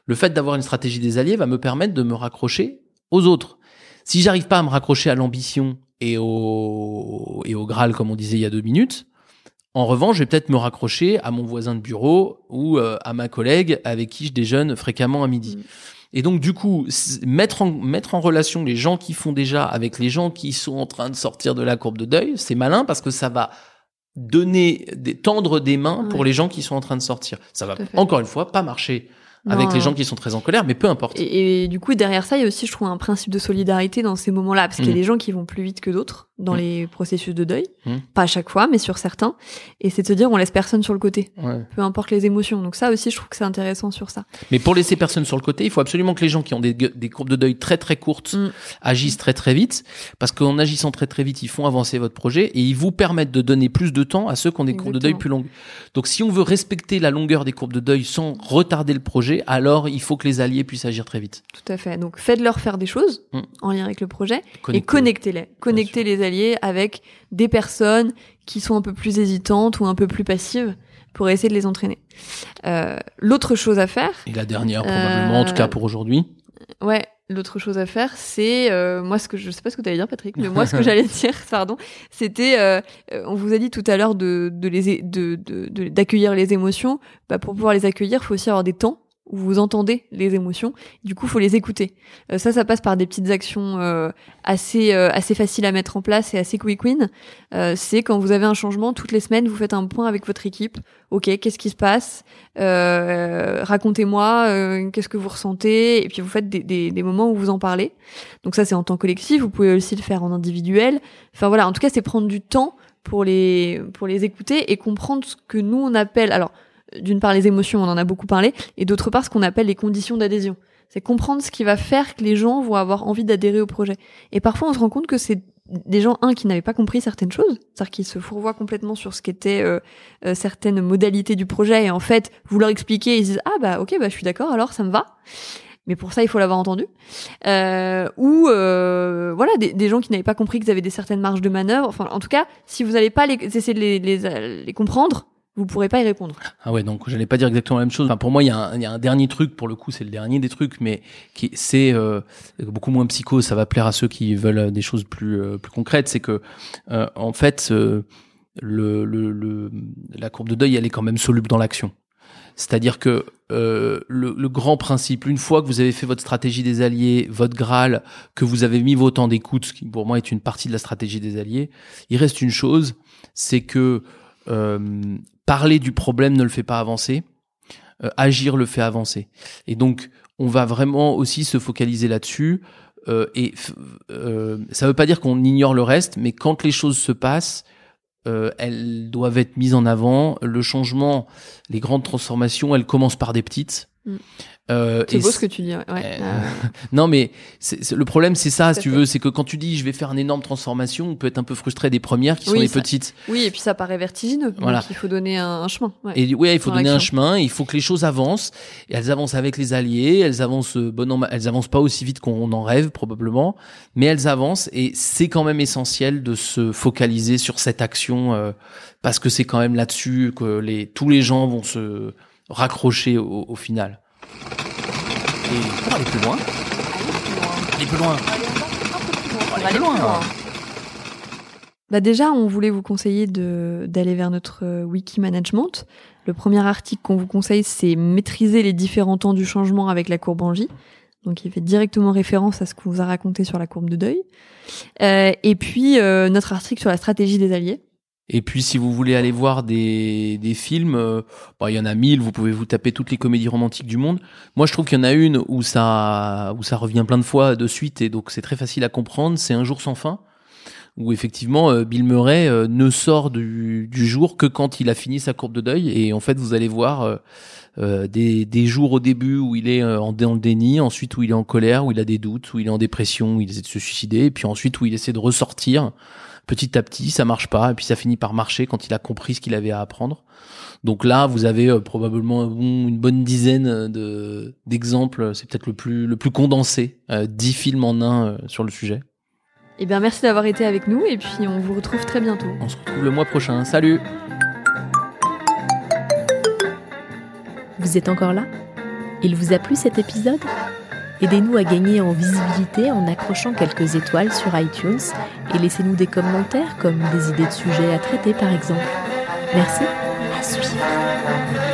[0.06, 2.82] le fait d'avoir une stratégie des alliés va me permettre de me raccrocher
[3.12, 3.58] aux autres.
[4.04, 8.16] Si j'arrive pas à me raccrocher à l'ambition et au, et au Graal, comme on
[8.16, 9.06] disait il y a deux minutes,
[9.76, 13.14] en revanche, je vais peut-être me raccrocher à mon voisin de bureau ou euh, à
[13.14, 15.58] ma collègue avec qui je déjeune fréquemment à midi.
[16.14, 16.88] Et donc, du coup,
[17.26, 20.78] mettre en, mettre en relation les gens qui font déjà avec les gens qui sont
[20.78, 23.50] en train de sortir de la courbe de deuil, c'est malin parce que ça va
[24.16, 27.40] donner, des, tendre des mains pour les gens qui sont en train de sortir.
[27.52, 29.10] Ça va, encore une fois, pas marcher
[29.50, 31.20] avec Non, les gens qui sont très en colère, mais peu importe.
[31.20, 33.40] Et, et du coup, derrière ça, il y a aussi, je trouve, un principe de
[33.40, 34.96] solidarité dans ces moments-là, parce qu'il y a Mm.
[34.96, 36.58] des gens qui vont plus vite que d'autres dans Mm.
[36.58, 37.64] les processus de deuil.
[37.86, 37.98] Mm.
[38.14, 39.36] Pas à chaque fois, mais sur certains.
[39.82, 41.30] Et c'est de se dire, on laisse personne sur le côté.
[41.38, 41.60] Ouais.
[41.76, 42.62] Peu importe les émotions.
[42.62, 44.26] Donc ça aussi, je trouve que c'est intéressant sur ça.
[44.52, 46.60] Mais pour laisser personne sur le côté, il faut absolument que les gens qui ont
[46.60, 48.52] des, des courbes de deuil très très courtes Mm.
[48.82, 49.84] agissent très très vite,
[50.20, 53.32] parce qu'en agissant très très vite, ils font avancer votre projet et ils vous permettent
[53.32, 55.46] de donner plus de temps à ceux qui ont des courbes de deuil plus longues.
[55.94, 59.44] Donc si on veut respecter la longueur des courbes de deuil sans retarder le projet,
[59.46, 61.44] alors il faut que les alliés puissent agir très vite.
[61.54, 61.98] Tout à fait.
[61.98, 63.24] Donc faites-leur faire des choses
[63.62, 64.82] en lien avec le projet et Connectez-les.
[64.86, 65.48] connectez-les.
[65.60, 67.02] Connectez les alliés avec
[67.32, 68.14] des personnes
[68.46, 70.76] qui sont un peu plus hésitantes ou un peu plus passives
[71.14, 72.00] pour essayer de les entraîner.
[72.66, 74.12] Euh, L'autre chose à faire.
[74.28, 76.26] Et la dernière probablement, en tout cas pour aujourd'hui.
[76.82, 79.82] Ouais, l'autre chose à faire, c'est euh, moi ce que je sais pas ce que
[79.82, 81.78] tu allais dire, Patrick, mais moi ce que j'allais dire, pardon,
[82.10, 82.82] c'était euh,
[83.26, 85.36] on vous a dit tout à l'heure de de les de
[85.90, 87.00] d'accueillir de, les émotions.
[87.30, 90.36] Bah, pour pouvoir les accueillir, il faut aussi avoir des temps où vous entendez les
[90.36, 90.74] émotions.
[91.04, 91.94] Du coup, faut les écouter.
[92.32, 94.10] Euh, ça, ça passe par des petites actions euh,
[94.44, 97.10] assez euh, assez faciles à mettre en place et assez quick win.
[97.76, 100.46] c'est quand vous avez un changement toutes les semaines, vous faites un point avec votre
[100.46, 100.78] équipe.
[101.12, 102.24] Ok, qu'est-ce qui se passe?
[102.58, 104.48] Racontez-moi,
[104.92, 106.04] qu'est-ce que vous ressentez?
[106.04, 107.94] Et puis vous faites des, des, des moments où vous en parlez.
[108.44, 109.42] Donc ça, c'est en temps collectif.
[109.42, 111.00] Vous pouvez aussi le faire en individuel.
[111.34, 114.78] Enfin voilà, en tout cas, c'est prendre du temps pour les pour les écouter et
[114.78, 116.52] comprendre ce que nous on appelle alors
[117.02, 119.68] d'une part les émotions, on en a beaucoup parlé, et d'autre part ce qu'on appelle
[119.68, 120.56] les conditions d'adhésion.
[120.90, 123.96] C'est comprendre ce qui va faire que les gens vont avoir envie d'adhérer au projet.
[124.32, 127.02] Et parfois on se rend compte que c'est des gens, un, qui n'avaient pas compris
[127.02, 129.80] certaines choses, c'est-à-dire qu'ils se fourvoient complètement sur ce qu'étaient euh,
[130.26, 133.80] euh, certaines modalités du projet, et en fait, vous leur expliquez, ils disent «Ah bah
[133.80, 135.06] ok, bah je suis d'accord, alors ça me va».
[135.88, 136.86] Mais pour ça, il faut l'avoir entendu.
[137.46, 141.42] Euh, ou euh, voilà, des, gens qui n'avaient pas compris qu'ils avaient des certaines marges
[141.42, 141.90] de manœuvre.
[141.90, 145.28] Enfin, en tout cas, si vous n'allez pas les, essayer de les, les, les comprendre,
[145.56, 146.36] vous pourrez pas y répondre.
[146.64, 148.08] Ah ouais, donc j'allais pas dire exactement la même chose.
[148.08, 150.40] Enfin, pour moi, il y, a un, dernier truc, pour le coup, c'est le dernier
[150.40, 151.02] des trucs, mais
[151.34, 152.22] qui c'est euh,
[152.60, 153.42] beaucoup moins psycho.
[153.42, 156.08] Ça va plaire à ceux qui veulent des choses plus euh, plus concrètes.
[156.08, 156.42] C'est que
[156.90, 158.06] euh, en fait, le,
[158.62, 159.72] le, le,
[160.10, 161.92] la courbe de deuil, elle est quand même soluble dans l'action.
[162.56, 166.64] C'est-à-dire que euh, le, le, grand principe, une fois que vous avez fait votre stratégie
[166.64, 168.04] des alliés, votre Graal,
[168.36, 170.74] que vous avez mis vos temps d'écoute, ce qui pour moi est une partie de
[170.74, 171.70] la stratégie des alliés,
[172.10, 172.96] il reste une chose,
[173.34, 174.04] c'est que
[174.48, 177.24] euh, parler du problème ne le fait pas avancer,
[178.04, 179.28] euh, agir le fait avancer.
[179.68, 182.62] Et donc, on va vraiment aussi se focaliser là-dessus.
[183.08, 183.54] Euh, et
[184.10, 187.12] euh, ça ne veut pas dire qu'on ignore le reste, mais quand les choses se
[187.12, 187.64] passent,
[188.26, 190.38] elles doivent être mises en avant.
[190.42, 191.28] Le changement,
[191.70, 193.90] les grandes transformations, elles commencent par des petites.
[194.06, 194.18] Mm.
[194.72, 195.76] Euh, c'est beau ce que tu dis.
[195.76, 195.84] Ouais.
[195.90, 196.40] Euh,
[196.92, 197.32] non, mais
[197.92, 200.12] le problème, c'est ça, si tu veux, c'est que quand tu dis je vais faire
[200.12, 203.14] une énorme transformation, on peut être un peu frustré des premières qui sont les petites.
[203.28, 204.54] Oui, et puis ça paraît vertigineux.
[204.58, 204.80] Voilà.
[204.80, 205.94] Donc il faut donner un, chemin.
[206.04, 206.14] Ouais.
[206.16, 207.38] Et ouais, il faut donner un chemin.
[207.38, 208.52] Il faut que les choses avancent.
[208.90, 210.20] Et elles avancent avec les alliés.
[210.20, 213.56] Elles avancent euh, bon, elles avancent pas aussi vite qu'on en rêve probablement,
[213.96, 214.70] mais elles avancent.
[214.72, 218.52] Et c'est quand même essentiel de se focaliser sur cette action euh,
[219.02, 222.14] parce que c'est quand même là-dessus que les tous les gens vont se
[222.54, 224.00] raccrocher au, au final.
[225.52, 226.38] Et pour aller plus loin,
[227.76, 228.16] aller plus loin,
[229.56, 230.20] aller plus loin.
[231.94, 235.86] Bah déjà, on voulait vous conseiller d'aller vers notre euh, wiki management.
[236.26, 240.18] Le premier article qu'on vous conseille, c'est maîtriser les différents temps du changement avec la
[240.18, 240.70] courbe en J.
[241.24, 243.96] Donc, il fait directement référence à ce qu'on vous a raconté sur la courbe de
[243.96, 244.24] deuil.
[245.04, 247.84] Euh, et puis, euh, notre article sur la stratégie des alliés.
[248.30, 251.22] Et puis si vous voulez aller voir des, des films, euh,
[251.60, 253.98] bah, il y en a mille, vous pouvez vous taper toutes les comédies romantiques du
[253.98, 254.20] monde.
[254.56, 257.24] Moi je trouve qu'il y en a une où ça, où ça revient plein de
[257.24, 260.20] fois de suite et donc c'est très facile à comprendre, c'est Un jour sans fin,
[260.96, 264.96] où effectivement euh, Bill Murray euh, ne sort du, du, jour que quand il a
[264.96, 267.20] fini sa courbe de deuil et en fait vous allez voir
[267.78, 271.32] des, des jours au début où il est en, dans le déni, ensuite où il
[271.32, 273.50] est en colère, où il a des doutes, où il est en dépression, où il
[273.50, 275.92] essaie de se suicider, et puis ensuite où il essaie de ressortir
[276.48, 279.00] petit à petit, ça marche pas, et puis ça finit par marcher quand il a
[279.00, 280.24] compris ce qu'il avait à apprendre.
[280.84, 285.34] Donc là, vous avez euh, probablement une bonne dizaine de d'exemples.
[285.34, 288.72] C'est peut-être le plus le plus condensé, euh, dix films en un euh, sur le
[288.72, 289.02] sujet.
[289.80, 292.48] Eh bien, merci d'avoir été avec nous, et puis on vous retrouve très bientôt.
[292.60, 293.64] On se retrouve le mois prochain.
[293.66, 294.00] Salut.
[297.80, 298.46] Vous êtes encore là?
[299.24, 300.40] Il vous a plu cet épisode?
[301.24, 305.00] Aidez-nous à gagner en visibilité en accrochant quelques étoiles sur iTunes
[305.56, 308.84] et laissez-nous des commentaires comme des idées de sujets à traiter par exemple.
[309.56, 309.84] Merci,
[310.38, 311.73] à suivre.